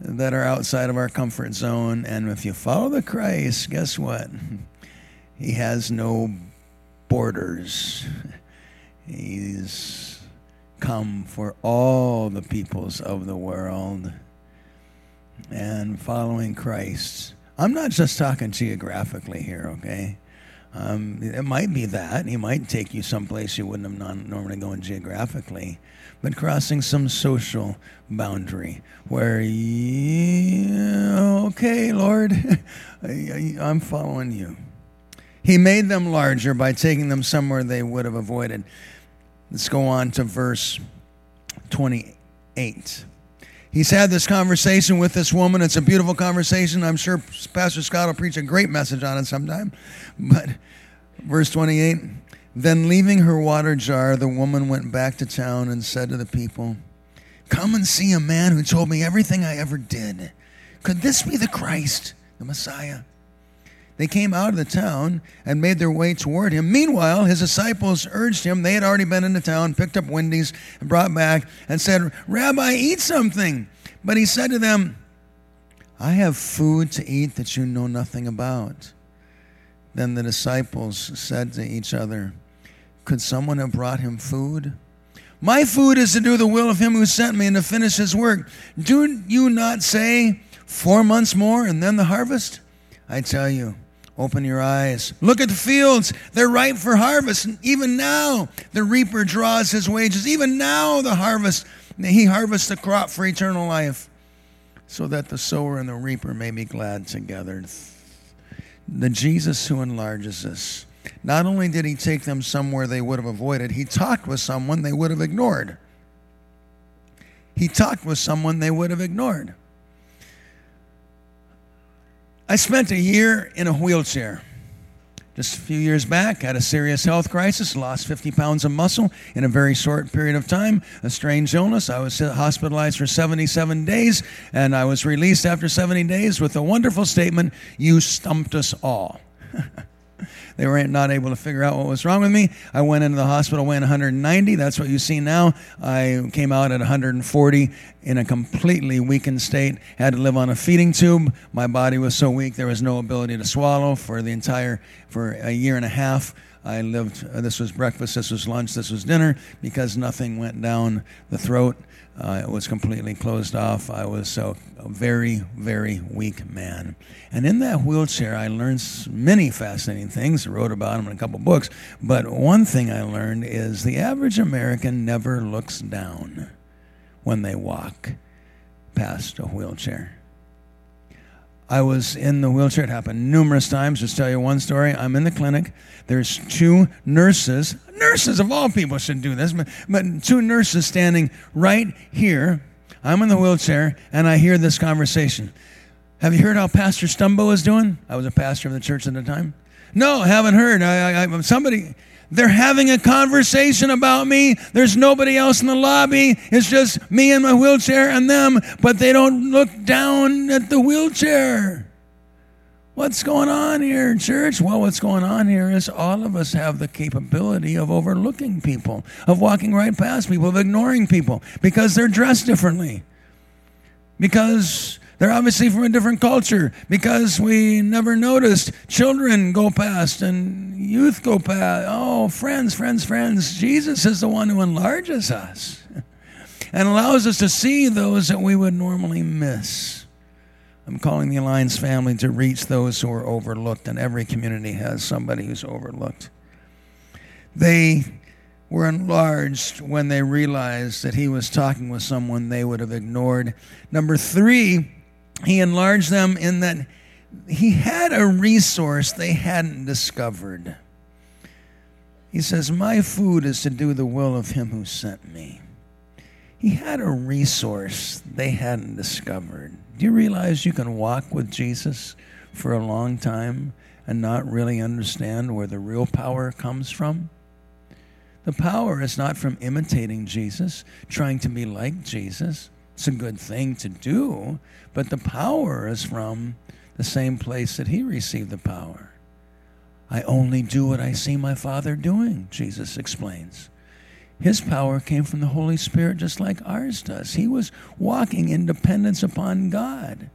that 0.00 0.32
are 0.32 0.44
outside 0.44 0.88
of 0.88 0.96
our 0.96 1.08
comfort 1.08 1.52
zone. 1.52 2.06
And 2.06 2.30
if 2.30 2.46
you 2.46 2.54
follow 2.54 2.88
the 2.88 3.02
Christ, 3.02 3.70
guess 3.70 3.98
what? 3.98 4.28
He 5.40 5.52
has 5.52 5.92
no 5.92 6.34
borders. 7.08 8.04
He's 9.06 10.18
come 10.80 11.22
for 11.28 11.54
all 11.62 12.28
the 12.28 12.42
peoples 12.42 13.00
of 13.00 13.26
the 13.26 13.36
world. 13.36 14.12
And 15.52 16.00
following 16.00 16.56
Christ 16.56 17.34
I'm 17.58 17.74
not 17.74 17.90
just 17.90 18.16
talking 18.16 18.52
geographically 18.52 19.42
here, 19.42 19.74
okay? 19.78 20.16
Um, 20.72 21.18
it 21.20 21.42
might 21.42 21.74
be 21.74 21.86
that. 21.86 22.26
He 22.26 22.36
might 22.36 22.68
take 22.68 22.94
you 22.94 23.02
someplace 23.02 23.58
you 23.58 23.66
wouldn't 23.66 23.88
have 23.88 23.98
non- 23.98 24.30
normally 24.30 24.58
gone 24.58 24.80
geographically, 24.80 25.80
but 26.22 26.36
crossing 26.36 26.82
some 26.82 27.08
social 27.08 27.76
boundary 28.08 28.82
where, 29.08 29.40
okay, 31.46 31.92
Lord, 31.92 32.32
I, 33.02 33.56
I'm 33.60 33.80
following 33.80 34.30
you. 34.30 34.56
He 35.42 35.58
made 35.58 35.88
them 35.88 36.12
larger 36.12 36.54
by 36.54 36.72
taking 36.74 37.08
them 37.08 37.24
somewhere 37.24 37.64
they 37.64 37.82
would 37.82 38.04
have 38.04 38.14
avoided. 38.14 38.62
Let's 39.50 39.68
go 39.68 39.82
on 39.86 40.12
to 40.12 40.22
verse 40.22 40.78
28 41.70 43.04
he's 43.72 43.90
had 43.90 44.10
this 44.10 44.26
conversation 44.26 44.98
with 44.98 45.14
this 45.14 45.32
woman. 45.32 45.62
It's 45.62 45.76
a 45.76 45.82
beautiful 45.82 46.14
conversation. 46.14 46.82
I'm 46.82 46.96
sure 46.96 47.22
Pastor 47.52 47.82
Scott 47.82 48.08
will 48.08 48.14
preach 48.14 48.36
a 48.36 48.42
great 48.42 48.70
message 48.70 49.02
on 49.02 49.18
it 49.18 49.26
sometime. 49.26 49.72
But 50.18 50.50
verse 51.18 51.50
28 51.50 51.96
Then 52.54 52.88
leaving 52.88 53.18
her 53.20 53.40
water 53.40 53.76
jar, 53.76 54.16
the 54.16 54.28
woman 54.28 54.68
went 54.68 54.92
back 54.92 55.16
to 55.18 55.26
town 55.26 55.68
and 55.68 55.84
said 55.84 56.08
to 56.10 56.16
the 56.16 56.26
people, 56.26 56.76
Come 57.48 57.74
and 57.74 57.86
see 57.86 58.12
a 58.12 58.20
man 58.20 58.52
who 58.52 58.62
told 58.62 58.88
me 58.88 59.02
everything 59.02 59.44
I 59.44 59.56
ever 59.56 59.78
did. 59.78 60.32
Could 60.82 61.02
this 61.02 61.22
be 61.22 61.36
the 61.36 61.48
Christ, 61.48 62.14
the 62.38 62.44
Messiah? 62.44 63.00
They 63.98 64.06
came 64.06 64.32
out 64.32 64.50
of 64.50 64.56
the 64.56 64.64
town 64.64 65.20
and 65.44 65.60
made 65.60 65.80
their 65.80 65.90
way 65.90 66.14
toward 66.14 66.52
him. 66.52 66.70
Meanwhile, 66.70 67.24
his 67.24 67.40
disciples 67.40 68.06
urged 68.10 68.44
him. 68.44 68.62
They 68.62 68.74
had 68.74 68.84
already 68.84 69.04
been 69.04 69.24
in 69.24 69.32
the 69.32 69.40
town, 69.40 69.74
picked 69.74 69.96
up 69.96 70.06
Wendy's, 70.06 70.52
and 70.78 70.88
brought 70.88 71.12
back, 71.12 71.48
and 71.68 71.80
said, 71.80 72.12
Rabbi, 72.28 72.74
eat 72.74 73.00
something. 73.00 73.68
But 74.04 74.16
he 74.16 74.24
said 74.24 74.52
to 74.52 74.58
them, 74.60 74.96
I 75.98 76.12
have 76.12 76.36
food 76.36 76.92
to 76.92 77.06
eat 77.08 77.34
that 77.34 77.56
you 77.56 77.66
know 77.66 77.88
nothing 77.88 78.28
about. 78.28 78.92
Then 79.96 80.14
the 80.14 80.22
disciples 80.22 80.96
said 81.18 81.52
to 81.54 81.62
each 81.64 81.92
other, 81.92 82.32
Could 83.04 83.20
someone 83.20 83.58
have 83.58 83.72
brought 83.72 83.98
him 83.98 84.16
food? 84.16 84.74
My 85.40 85.64
food 85.64 85.98
is 85.98 86.12
to 86.12 86.20
do 86.20 86.36
the 86.36 86.46
will 86.46 86.70
of 86.70 86.78
him 86.78 86.92
who 86.92 87.04
sent 87.04 87.36
me 87.36 87.48
and 87.48 87.56
to 87.56 87.62
finish 87.62 87.96
his 87.96 88.14
work. 88.14 88.48
Do 88.78 89.22
you 89.26 89.50
not 89.50 89.82
say, 89.82 90.40
Four 90.66 91.02
months 91.02 91.34
more 91.34 91.66
and 91.66 91.82
then 91.82 91.96
the 91.96 92.04
harvest? 92.04 92.60
I 93.08 93.22
tell 93.22 93.48
you, 93.48 93.74
Open 94.18 94.44
your 94.44 94.60
eyes. 94.60 95.12
Look 95.20 95.40
at 95.40 95.48
the 95.48 95.54
fields. 95.54 96.12
They're 96.32 96.48
ripe 96.48 96.76
for 96.76 96.96
harvest. 96.96 97.44
And 97.44 97.58
even 97.62 97.96
now, 97.96 98.48
the 98.72 98.82
reaper 98.82 99.24
draws 99.24 99.70
his 99.70 99.88
wages. 99.88 100.26
Even 100.26 100.58
now, 100.58 101.02
the 101.02 101.14
harvest, 101.14 101.66
he 102.02 102.24
harvests 102.24 102.68
the 102.68 102.76
crop 102.76 103.10
for 103.10 103.24
eternal 103.24 103.68
life, 103.68 104.10
so 104.88 105.06
that 105.06 105.28
the 105.28 105.38
sower 105.38 105.78
and 105.78 105.88
the 105.88 105.94
reaper 105.94 106.34
may 106.34 106.50
be 106.50 106.64
glad 106.64 107.06
together. 107.06 107.64
The 108.88 109.10
Jesus 109.10 109.68
who 109.68 109.82
enlarges 109.82 110.44
us. 110.44 110.84
Not 111.22 111.46
only 111.46 111.68
did 111.68 111.84
he 111.84 111.94
take 111.94 112.22
them 112.22 112.42
somewhere 112.42 112.86
they 112.86 113.00
would 113.00 113.18
have 113.20 113.26
avoided, 113.26 113.70
he 113.70 113.84
talked 113.84 114.26
with 114.26 114.40
someone 114.40 114.82
they 114.82 114.92
would 114.92 115.12
have 115.12 115.20
ignored. 115.20 115.78
He 117.54 117.68
talked 117.68 118.04
with 118.04 118.18
someone 118.18 118.58
they 118.58 118.70
would 118.70 118.90
have 118.90 119.00
ignored. 119.00 119.54
I 122.50 122.56
spent 122.56 122.90
a 122.90 122.96
year 122.96 123.52
in 123.56 123.66
a 123.66 123.72
wheelchair. 123.74 124.40
Just 125.36 125.58
a 125.58 125.60
few 125.60 125.78
years 125.78 126.06
back, 126.06 126.42
had 126.42 126.56
a 126.56 126.62
serious 126.62 127.04
health 127.04 127.30
crisis, 127.30 127.76
lost 127.76 128.06
50 128.06 128.30
pounds 128.32 128.64
of 128.64 128.72
muscle 128.72 129.12
in 129.34 129.44
a 129.44 129.48
very 129.48 129.74
short 129.74 130.10
period 130.10 130.34
of 130.34 130.48
time, 130.48 130.82
a 131.02 131.10
strange 131.10 131.54
illness. 131.54 131.90
I 131.90 131.98
was 131.98 132.18
hospitalized 132.18 132.98
for 132.98 133.06
77 133.06 133.84
days, 133.84 134.22
and 134.54 134.74
I 134.74 134.86
was 134.86 135.04
released 135.04 135.44
after 135.44 135.68
70 135.68 136.04
days 136.04 136.40
with 136.40 136.56
a 136.56 136.62
wonderful 136.62 137.04
statement 137.04 137.52
You 137.76 138.00
stumped 138.00 138.54
us 138.54 138.74
all. 138.82 139.20
They 140.56 140.66
were 140.66 140.82
not 140.84 141.10
able 141.10 141.30
to 141.30 141.36
figure 141.36 141.62
out 141.62 141.76
what 141.76 141.86
was 141.86 142.04
wrong 142.04 142.22
with 142.22 142.30
me. 142.30 142.50
I 142.72 142.82
went 142.82 143.04
into 143.04 143.16
the 143.16 143.26
hospital 143.26 143.64
weighing 143.64 143.82
190. 143.82 144.54
That's 144.54 144.78
what 144.78 144.88
you 144.88 144.98
see 144.98 145.20
now. 145.20 145.54
I 145.82 146.28
came 146.32 146.52
out 146.52 146.72
at 146.72 146.80
140 146.80 147.70
in 148.02 148.18
a 148.18 148.24
completely 148.24 149.00
weakened 149.00 149.42
state. 149.42 149.76
Had 149.96 150.14
to 150.14 150.18
live 150.18 150.36
on 150.36 150.50
a 150.50 150.56
feeding 150.56 150.92
tube. 150.92 151.34
My 151.52 151.66
body 151.66 151.98
was 151.98 152.14
so 152.14 152.30
weak 152.30 152.54
there 152.56 152.66
was 152.66 152.82
no 152.82 152.98
ability 152.98 153.36
to 153.36 153.44
swallow 153.44 153.94
for 153.94 154.22
the 154.22 154.32
entire 154.32 154.80
for 155.08 155.32
a 155.32 155.50
year 155.50 155.76
and 155.76 155.84
a 155.84 155.88
half. 155.88 156.34
I 156.64 156.82
lived. 156.82 157.26
Uh, 157.26 157.40
this 157.40 157.60
was 157.60 157.72
breakfast. 157.72 158.14
This 158.14 158.30
was 158.30 158.46
lunch. 158.46 158.74
This 158.74 158.90
was 158.90 159.04
dinner 159.04 159.36
because 159.62 159.96
nothing 159.96 160.38
went 160.38 160.60
down 160.60 161.04
the 161.30 161.38
throat. 161.38 161.76
Uh, 162.18 162.42
it 162.42 162.50
was 162.50 162.66
completely 162.66 163.14
closed 163.14 163.54
off. 163.54 163.90
I 163.90 164.04
was 164.04 164.28
so 164.28 164.56
a 164.78 164.88
very, 164.88 165.36
very 165.56 166.00
weak 166.10 166.48
man. 166.50 166.96
And 167.30 167.46
in 167.46 167.60
that 167.60 167.82
wheelchair, 167.82 168.36
I 168.36 168.48
learned 168.48 168.82
many 169.08 169.50
fascinating 169.50 170.08
things. 170.08 170.46
I 170.46 170.50
wrote 170.50 170.72
about 170.72 170.96
them 170.96 171.06
in 171.06 171.12
a 171.12 171.18
couple 171.18 171.38
books. 171.38 171.70
But 172.02 172.28
one 172.28 172.64
thing 172.64 172.90
I 172.90 173.02
learned 173.02 173.44
is 173.44 173.84
the 173.84 173.98
average 173.98 174.38
American 174.38 175.04
never 175.04 175.40
looks 175.40 175.80
down 175.80 176.50
when 177.22 177.42
they 177.42 177.54
walk 177.54 178.12
past 178.94 179.38
a 179.38 179.44
wheelchair. 179.44 180.17
I 181.70 181.82
was 181.82 182.16
in 182.16 182.40
the 182.40 182.50
wheelchair. 182.50 182.84
It 182.84 182.90
happened 182.90 183.30
numerous 183.30 183.68
times. 183.68 184.00
Just 184.00 184.16
tell 184.16 184.30
you 184.30 184.40
one 184.40 184.58
story. 184.58 184.94
I'm 184.94 185.14
in 185.16 185.24
the 185.24 185.30
clinic. 185.30 185.72
There's 186.06 186.38
two 186.48 186.88
nurses. 187.04 187.76
Nurses 187.94 188.40
of 188.40 188.50
all 188.50 188.70
people 188.70 188.96
should 188.96 189.20
do 189.20 189.34
this, 189.34 189.52
but, 189.52 189.68
but 189.88 190.22
two 190.22 190.40
nurses 190.40 190.86
standing 190.86 191.30
right 191.54 191.88
here. 192.10 192.64
I'm 193.04 193.20
in 193.22 193.28
the 193.28 193.36
wheelchair, 193.36 193.96
and 194.12 194.26
I 194.26 194.38
hear 194.38 194.56
this 194.56 194.78
conversation. 194.78 195.52
Have 196.18 196.34
you 196.34 196.42
heard 196.42 196.56
how 196.56 196.68
Pastor 196.68 197.06
Stumbo 197.06 197.52
is 197.52 197.62
doing? 197.62 197.98
I 198.08 198.16
was 198.16 198.26
a 198.26 198.30
pastor 198.30 198.68
of 198.68 198.74
the 198.74 198.80
church 198.80 199.06
at 199.06 199.14
the 199.14 199.22
time. 199.22 199.54
No, 199.94 200.22
haven't 200.22 200.54
heard. 200.54 200.82
I, 200.82 201.24
I, 201.24 201.40
somebody, 201.42 201.94
they're 202.30 202.48
having 202.48 202.90
a 202.90 202.98
conversation 202.98 203.90
about 203.90 204.26
me. 204.26 204.54
There's 204.72 204.96
nobody 204.96 205.36
else 205.36 205.60
in 205.60 205.66
the 205.66 205.74
lobby. 205.74 206.36
It's 206.50 206.68
just 206.68 207.10
me 207.10 207.32
in 207.32 207.42
my 207.42 207.54
wheelchair 207.54 208.10
and 208.10 208.28
them, 208.28 208.60
but 208.80 208.98
they 208.98 209.12
don't 209.12 209.50
look 209.50 209.68
down 209.84 210.50
at 210.50 210.68
the 210.68 210.80
wheelchair. 210.80 211.88
What's 212.94 213.22
going 213.22 213.48
on 213.48 213.80
here, 213.80 214.16
church? 214.16 214.60
Well, 214.60 214.80
what's 214.80 214.98
going 214.98 215.22
on 215.22 215.46
here 215.46 215.70
is 215.70 215.88
all 215.88 216.24
of 216.24 216.34
us 216.34 216.52
have 216.52 216.80
the 216.80 216.88
capability 216.88 217.76
of 217.76 217.92
overlooking 217.92 218.60
people, 218.60 219.04
of 219.28 219.40
walking 219.40 219.72
right 219.72 219.96
past 219.96 220.28
people, 220.28 220.48
of 220.48 220.56
ignoring 220.56 221.06
people 221.06 221.40
because 221.62 221.94
they're 221.94 222.08
dressed 222.08 222.46
differently. 222.46 223.04
Because 224.18 224.98
they're 225.18 225.32
obviously 225.32 225.68
from 225.68 225.82
a 225.82 225.88
different 225.88 226.20
culture 226.20 226.72
because 226.88 227.40
we 227.40 227.82
never 227.82 228.14
noticed 228.14 228.70
children 228.86 229.52
go 229.52 229.68
past 229.70 230.22
and 230.22 230.76
youth 230.76 231.22
go 231.22 231.38
past. 231.40 231.86
Oh, 231.88 232.28
friends, 232.28 232.74
friends, 232.74 233.04
friends. 233.04 233.58
Jesus 233.58 234.06
is 234.06 234.20
the 234.20 234.28
one 234.28 234.48
who 234.48 234.60
enlarges 234.62 235.32
us 235.32 235.82
and 236.72 236.88
allows 236.88 237.26
us 237.26 237.38
to 237.38 237.48
see 237.48 237.88
those 237.88 238.28
that 238.28 238.40
we 238.40 238.54
would 238.54 238.74
normally 238.74 239.22
miss. 239.22 240.06
I'm 240.86 240.98
calling 240.98 241.28
the 241.28 241.36
Alliance 241.36 241.76
family 241.76 242.16
to 242.16 242.30
reach 242.30 242.66
those 242.66 243.00
who 243.00 243.12
are 243.12 243.26
overlooked, 243.26 243.88
and 243.88 243.98
every 243.98 244.24
community 244.24 244.72
has 244.72 245.04
somebody 245.04 245.44
who's 245.44 245.62
overlooked. 245.62 246.30
They 247.54 248.04
were 248.70 248.88
enlarged 248.88 249.80
when 249.80 250.08
they 250.08 250.22
realized 250.22 251.02
that 251.02 251.14
he 251.14 251.28
was 251.28 251.50
talking 251.50 251.90
with 251.90 252.02
someone 252.02 252.48
they 252.48 252.64
would 252.64 252.80
have 252.80 252.92
ignored. 252.92 253.52
Number 253.90 254.16
three, 254.16 254.90
he 255.44 255.60
enlarged 255.60 256.10
them 256.10 256.36
in 256.36 256.60
that 256.60 256.86
he 257.48 257.70
had 257.72 258.12
a 258.12 258.26
resource 258.26 259.12
they 259.12 259.32
hadn't 259.32 259.84
discovered. 259.84 260.76
He 262.30 262.40
says, 262.40 262.70
My 262.70 263.02
food 263.02 263.44
is 263.44 263.62
to 263.62 263.70
do 263.70 263.94
the 263.94 264.06
will 264.06 264.36
of 264.36 264.50
him 264.50 264.70
who 264.70 264.84
sent 264.84 265.32
me. 265.32 265.60
He 266.58 266.70
had 266.70 267.00
a 267.00 267.08
resource 267.08 268.22
they 268.26 268.50
hadn't 268.50 268.96
discovered. 268.96 269.76
Do 269.96 270.04
you 270.04 270.10
realize 270.10 270.66
you 270.66 270.72
can 270.72 270.96
walk 270.96 271.32
with 271.32 271.50
Jesus 271.50 272.16
for 272.52 272.72
a 272.72 272.84
long 272.84 273.18
time 273.18 273.72
and 274.06 274.20
not 274.20 274.50
really 274.50 274.80
understand 274.80 275.54
where 275.54 275.66
the 275.66 275.78
real 275.78 276.06
power 276.06 276.50
comes 276.50 276.90
from? 276.90 277.30
The 278.44 278.52
power 278.52 279.02
is 279.02 279.18
not 279.18 279.36
from 279.36 279.58
imitating 279.60 280.26
Jesus, 280.26 280.84
trying 281.08 281.38
to 281.40 281.48
be 281.48 281.64
like 281.64 282.02
Jesus. 282.02 282.70
It's 282.98 283.06
a 283.06 283.12
good 283.12 283.38
thing 283.38 283.76
to 283.76 283.88
do, 283.88 284.58
but 284.92 285.08
the 285.08 285.18
power 285.18 285.86
is 285.86 286.02
from 286.02 286.56
the 286.96 287.04
same 287.04 287.38
place 287.38 287.76
that 287.76 287.86
he 287.86 288.02
received 288.02 288.50
the 288.50 288.58
power. 288.58 289.12
I 290.10 290.22
only 290.22 290.62
do 290.62 290.84
what 290.84 290.98
I 290.98 291.12
see 291.12 291.36
my 291.36 291.54
Father 291.54 291.94
doing, 291.94 292.48
Jesus 292.50 292.96
explains. 292.96 293.70
His 294.40 294.60
power 294.60 294.98
came 294.98 295.22
from 295.22 295.38
the 295.38 295.46
Holy 295.46 295.76
Spirit 295.76 296.16
just 296.16 296.40
like 296.40 296.58
ours 296.66 297.00
does. 297.00 297.34
He 297.34 297.46
was 297.46 297.70
walking 298.00 298.48
in 298.48 298.66
dependence 298.66 299.22
upon 299.22 299.70
God. 299.70 300.28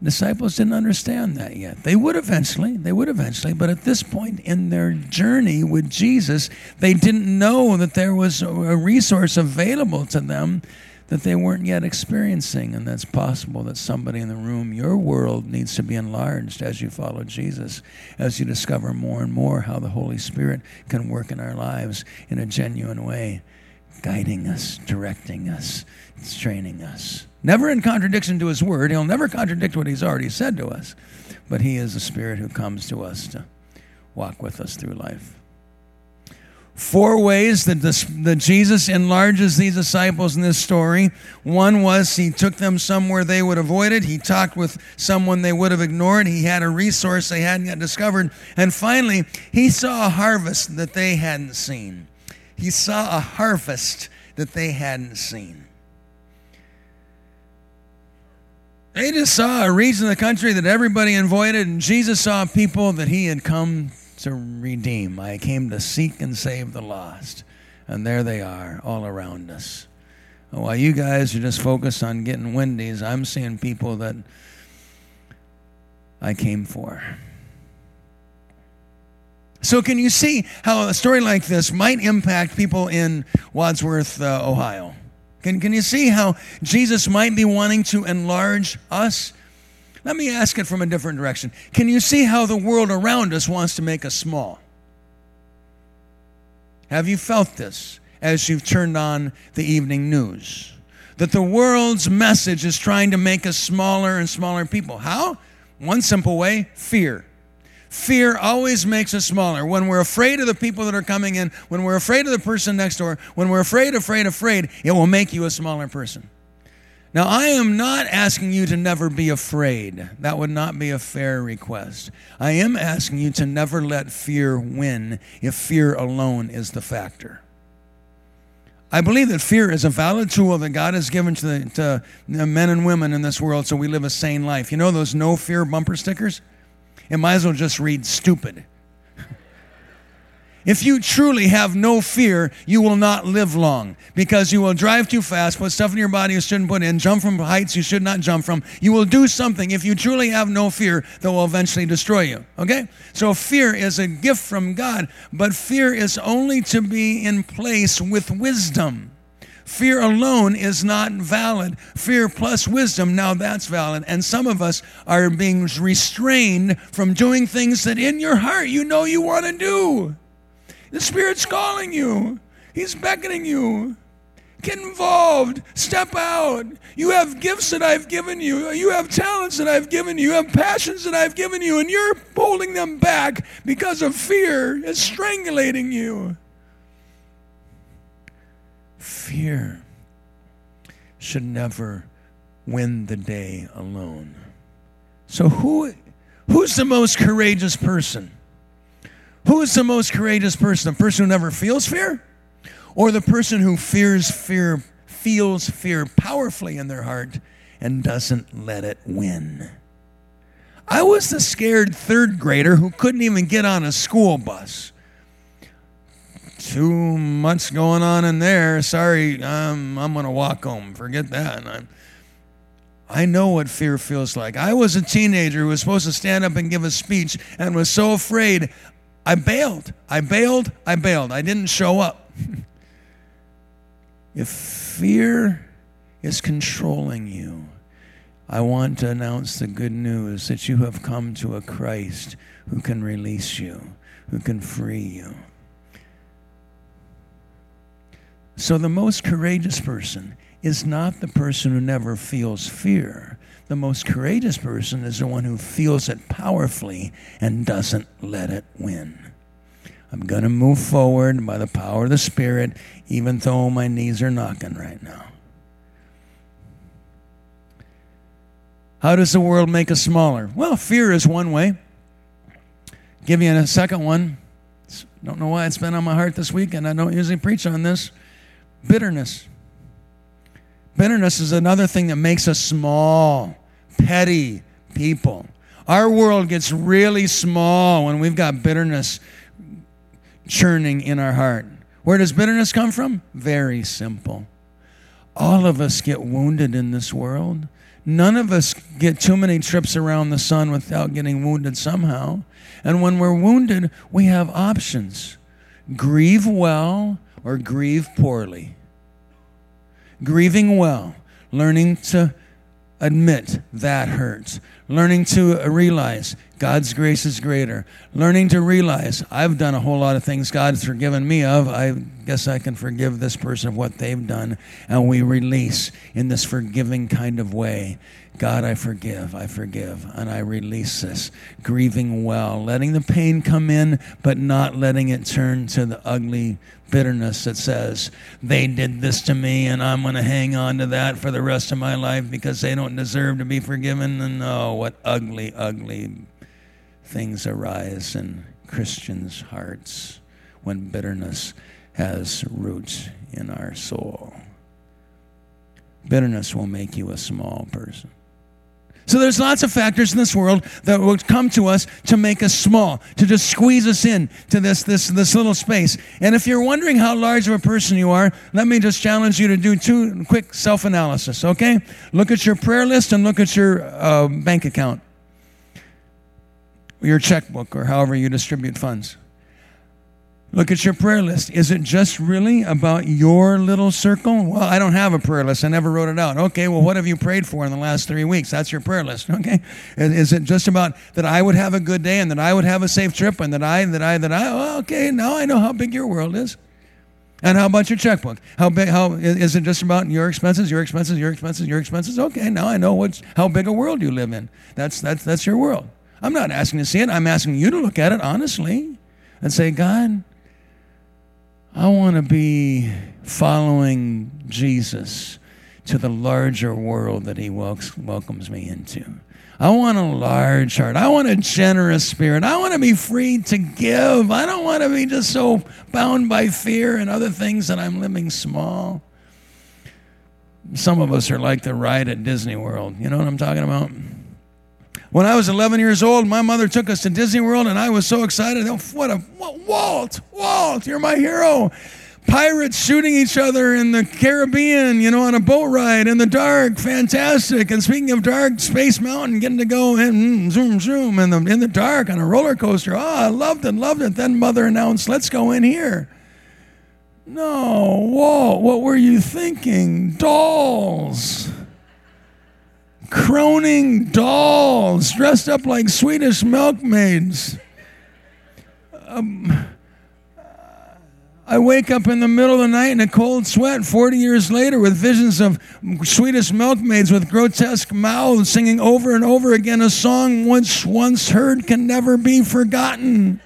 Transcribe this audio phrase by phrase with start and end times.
[0.00, 1.82] Disciples didn't understand that yet.
[1.82, 6.48] They would eventually, they would eventually, but at this point in their journey with Jesus,
[6.78, 10.62] they didn't know that there was a resource available to them
[11.10, 12.74] that they weren't yet experiencing.
[12.74, 16.80] And that's possible that somebody in the room, your world needs to be enlarged as
[16.80, 17.82] you follow Jesus,
[18.18, 22.04] as you discover more and more how the Holy Spirit can work in our lives
[22.28, 23.42] in a genuine way,
[24.02, 25.84] guiding us, directing us,
[26.38, 27.26] training us.
[27.42, 28.92] Never in contradiction to his word.
[28.92, 30.94] He'll never contradict what he's already said to us.
[31.48, 33.46] But he is the Spirit who comes to us to
[34.14, 35.39] walk with us through life.
[36.80, 41.10] Four ways that, this, that Jesus enlarges these disciples in this story.
[41.42, 44.02] One was he took them somewhere they would avoid it.
[44.02, 46.26] He talked with someone they would have ignored.
[46.26, 48.32] He had a resource they hadn't yet discovered.
[48.56, 52.08] And finally, he saw a harvest that they hadn't seen.
[52.56, 55.66] He saw a harvest that they hadn't seen.
[58.94, 62.92] They just saw a region of the country that everybody avoided, and Jesus saw people
[62.94, 65.18] that he had come to redeem.
[65.18, 67.44] I came to seek and save the lost.
[67.88, 69.86] And there they are, all around us.
[70.50, 74.16] While you guys are just focused on getting Wendy's, I'm seeing people that
[76.20, 77.02] I came for.
[79.62, 84.42] So, can you see how a story like this might impact people in Wadsworth, uh,
[84.44, 84.94] Ohio?
[85.42, 89.32] Can, can you see how Jesus might be wanting to enlarge us?
[90.04, 91.52] Let me ask it from a different direction.
[91.72, 94.60] Can you see how the world around us wants to make us small?
[96.88, 100.72] Have you felt this as you've turned on the evening news?
[101.18, 104.98] That the world's message is trying to make us smaller and smaller people.
[104.98, 105.36] How?
[105.78, 107.26] One simple way fear.
[107.90, 109.66] Fear always makes us smaller.
[109.66, 112.38] When we're afraid of the people that are coming in, when we're afraid of the
[112.38, 116.30] person next door, when we're afraid, afraid, afraid, it will make you a smaller person.
[117.12, 120.10] Now, I am not asking you to never be afraid.
[120.20, 122.12] That would not be a fair request.
[122.38, 127.40] I am asking you to never let fear win if fear alone is the factor.
[128.92, 132.02] I believe that fear is a valid tool that God has given to, the, to
[132.28, 134.70] the men and women in this world so we live a sane life.
[134.70, 136.40] You know those no fear bumper stickers?
[137.08, 138.64] It might as well just read stupid.
[140.66, 145.08] If you truly have no fear, you will not live long because you will drive
[145.08, 147.82] too fast, put stuff in your body you shouldn't put in, jump from heights you
[147.82, 148.62] should not jump from.
[148.80, 152.44] You will do something if you truly have no fear that will eventually destroy you.
[152.58, 152.88] Okay?
[153.14, 158.00] So fear is a gift from God, but fear is only to be in place
[158.00, 159.12] with wisdom.
[159.64, 161.78] Fear alone is not valid.
[161.78, 164.02] Fear plus wisdom, now that's valid.
[164.08, 168.84] And some of us are being restrained from doing things that in your heart you
[168.84, 170.16] know you want to do.
[170.90, 172.40] The Spirit's calling you,
[172.74, 173.96] He's beckoning you.
[174.62, 175.62] Get involved.
[175.74, 176.66] Step out.
[176.94, 178.70] You have gifts that I've given you.
[178.72, 180.28] You have talents that I've given you.
[180.28, 184.76] You have passions that I've given you, and you're holding them back because of fear.
[184.84, 186.36] It's strangulating you
[189.30, 189.80] fear
[191.18, 192.04] should never
[192.66, 194.34] win the day alone.
[195.26, 195.94] So who
[196.46, 198.30] who's the most courageous person?
[199.50, 200.94] Who is the most courageous person?
[200.94, 202.22] The person who never feels fear?
[202.94, 207.40] Or the person who fears fear, feels fear powerfully in their heart
[207.80, 209.68] and doesn't let it win?
[210.86, 214.92] I was the scared third grader who couldn't even get on a school bus
[216.58, 218.80] too much going on in there.
[218.82, 220.94] Sorry, um, I'm going to walk home.
[220.94, 221.66] Forget that.
[221.66, 221.82] i
[223.12, 224.56] I know what fear feels like.
[224.56, 227.74] I was a teenager who was supposed to stand up and give a speech and
[227.74, 228.70] was so afraid.
[229.24, 229.92] I bailed.
[230.08, 230.72] I bailed.
[230.86, 231.32] I bailed.
[231.32, 232.30] I didn't show up.
[234.34, 235.66] if fear
[236.22, 237.66] is controlling you,
[238.48, 242.36] I want to announce the good news that you have come to a Christ
[242.68, 243.80] who can release you,
[244.30, 245.34] who can free you.
[248.56, 253.38] So the most courageous person is not the person who never feels fear.
[253.70, 258.64] The most courageous person is the one who feels it powerfully and doesn't let it
[258.76, 259.30] win.
[260.10, 262.72] I'm going to move forward by the power of the Spirit,
[263.06, 265.24] even though my knees are knocking right now.
[268.98, 270.50] How does the world make us smaller?
[270.56, 271.74] Well, fear is one way.
[273.24, 274.38] Give you a second one.
[275.22, 277.64] Don't know why it's been on my heart this week, and I don't usually preach
[277.66, 278.10] on this.
[278.84, 279.46] Bitterness.
[280.96, 283.56] Bitterness is another thing that makes us small,
[284.04, 284.62] petty,
[284.94, 285.46] people.
[285.86, 289.20] Our world gets really small when we've got bitterness
[290.48, 291.66] churning in our heart.
[292.02, 293.22] Where does bitterness come from?
[293.34, 294.46] Very simple.
[295.36, 297.68] All of us get wounded in this world.
[298.04, 302.42] None of us get too many trips around the sun without getting wounded somehow.
[302.82, 305.36] And when we're wounded, we have options
[305.96, 308.76] grieve well or grieve poorly.
[310.22, 311.14] Grieving well,
[311.50, 312.34] learning to
[313.00, 319.74] admit that hurts, learning to realize God's grace is greater, learning to realize I've done
[319.74, 321.68] a whole lot of things God's forgiven me of.
[321.68, 321.92] I
[322.26, 324.58] guess I can forgive this person of what they've done.
[324.88, 327.98] And we release in this forgiving kind of way.
[328.36, 331.30] God, I forgive, I forgive, and I release this.
[331.62, 336.58] Grieving well, letting the pain come in, but not letting it turn to the ugly
[336.90, 338.10] bitterness that says,
[338.42, 341.42] they did this to me, and I'm going to hang on to that for the
[341.42, 344.20] rest of my life because they don't deserve to be forgiven.
[344.20, 346.10] And oh, what ugly, ugly
[347.04, 350.20] things arise in Christians' hearts
[350.62, 351.54] when bitterness
[351.94, 354.34] has roots in our soul.
[356.08, 358.10] Bitterness will make you a small person.
[359.10, 362.44] So there's lots of factors in this world that will come to us to make
[362.44, 365.98] us small, to just squeeze us in to this, this, this little space.
[366.20, 369.40] And if you're wondering how large of a person you are, let me just challenge
[369.40, 371.80] you to do two quick self-analysis, okay?
[372.12, 375.00] Look at your prayer list and look at your uh, bank account,
[377.00, 379.16] your checkbook, or however you distribute funds.
[380.52, 381.50] Look at your prayer list.
[381.50, 384.44] Is it just really about your little circle?
[384.44, 385.64] Well, I don't have a prayer list.
[385.64, 386.36] I never wrote it out.
[386.36, 388.50] Okay, well, what have you prayed for in the last three weeks?
[388.50, 389.28] That's your prayer list.
[389.30, 389.60] Okay,
[389.96, 392.64] is it just about that I would have a good day and that I would
[392.64, 394.48] have a safe trip and that I, that I, that I?
[394.48, 396.56] Oh, okay, now I know how big your world is.
[397.42, 398.38] And how about your checkbook?
[398.58, 398.88] How big?
[398.88, 402.18] How is it just about your expenses, your expenses, your expenses, your expenses?
[402.18, 404.50] Okay, now I know what's how big a world you live in.
[404.74, 405.88] That's that's that's your world.
[406.20, 407.08] I'm not asking to see it.
[407.08, 408.98] I'm asking you to look at it honestly
[409.40, 410.22] and say, God,
[411.74, 415.38] I want to be following Jesus
[415.86, 419.04] to the larger world that he welcomes me into.
[419.58, 420.96] I want a large heart.
[420.96, 422.42] I want a generous spirit.
[422.42, 424.30] I want to be free to give.
[424.30, 428.00] I don't want to be just so bound by fear and other things that I'm
[428.00, 429.02] living small.
[430.74, 432.96] Some of us are like the ride at Disney World.
[432.98, 433.90] You know what I'm talking about?
[435.12, 437.90] When I was 11 years old, my mother took us to Disney World, and I
[437.90, 438.68] was so excited.
[438.68, 441.72] Oh, what a what, Walt, Walt, you're my hero.
[442.28, 446.26] Pirates shooting each other in the Caribbean, you know, on a boat ride in the
[446.26, 447.72] dark, fantastic.
[447.72, 451.38] And speaking of dark, Space Mountain, getting to go in, mm, zoom, zoom, in the
[451.38, 452.94] in the dark on a roller coaster.
[452.94, 454.14] Oh, I loved it, loved it.
[454.14, 456.08] Then mother announced, "Let's go in here."
[457.26, 460.12] No, Walt, what were you thinking?
[460.12, 461.48] Dolls
[463.10, 467.58] croning dolls dressed up like Swedish milkmaids.
[469.06, 469.66] Um,
[471.46, 474.52] I wake up in the middle of the night in a cold sweat 40 years
[474.52, 475.58] later with visions of
[476.04, 481.66] Swedish milkmaids with grotesque mouths singing over and over again a song once once heard
[481.66, 483.40] can never be forgotten.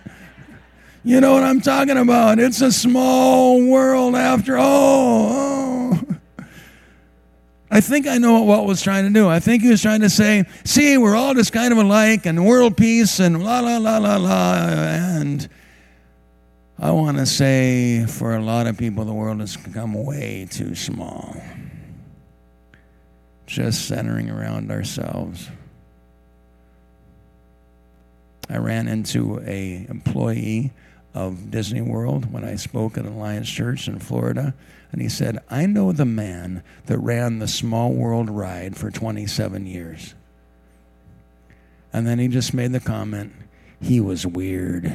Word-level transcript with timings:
You 1.02 1.22
know 1.22 1.32
what 1.32 1.44
I'm 1.44 1.62
talking 1.62 1.96
about? 1.96 2.38
It's 2.38 2.60
a 2.60 2.72
small 2.72 3.62
world 3.66 4.14
after 4.14 4.58
all. 4.58 5.28
Oh. 5.32 6.03
I 7.74 7.80
think 7.80 8.06
I 8.06 8.18
know 8.18 8.34
what 8.34 8.46
Walt 8.46 8.68
was 8.68 8.80
trying 8.80 9.02
to 9.04 9.10
do. 9.10 9.28
I 9.28 9.40
think 9.40 9.64
he 9.64 9.68
was 9.68 9.82
trying 9.82 10.02
to 10.02 10.08
say, 10.08 10.44
see, 10.62 10.96
we're 10.96 11.16
all 11.16 11.34
just 11.34 11.52
kind 11.52 11.72
of 11.72 11.78
alike 11.78 12.24
and 12.24 12.46
world 12.46 12.76
peace 12.76 13.18
and 13.18 13.42
la 13.42 13.58
la 13.58 13.78
la 13.78 13.98
la 13.98 14.14
la. 14.16 14.54
And 14.54 15.48
I 16.78 16.92
want 16.92 17.18
to 17.18 17.26
say, 17.26 18.06
for 18.06 18.36
a 18.36 18.40
lot 18.40 18.68
of 18.68 18.78
people, 18.78 19.04
the 19.04 19.12
world 19.12 19.40
has 19.40 19.56
become 19.56 19.92
way 19.92 20.46
too 20.48 20.76
small. 20.76 21.36
Just 23.46 23.88
centering 23.88 24.30
around 24.30 24.70
ourselves. 24.70 25.50
I 28.48 28.58
ran 28.58 28.86
into 28.86 29.40
a 29.40 29.84
employee 29.88 30.70
of 31.12 31.50
Disney 31.50 31.80
World 31.80 32.32
when 32.32 32.44
I 32.44 32.54
spoke 32.54 32.96
at 32.98 33.04
Alliance 33.04 33.50
Church 33.50 33.88
in 33.88 33.98
Florida 33.98 34.54
and 34.94 35.02
he 35.02 35.08
said, 35.08 35.40
I 35.50 35.66
know 35.66 35.90
the 35.90 36.04
man 36.04 36.62
that 36.86 37.00
ran 37.00 37.40
the 37.40 37.48
Small 37.48 37.92
World 37.92 38.30
ride 38.30 38.76
for 38.76 38.92
27 38.92 39.66
years. 39.66 40.14
And 41.92 42.06
then 42.06 42.20
he 42.20 42.28
just 42.28 42.54
made 42.54 42.70
the 42.70 42.78
comment, 42.78 43.32
he 43.80 43.98
was 43.98 44.24
weird. 44.24 44.94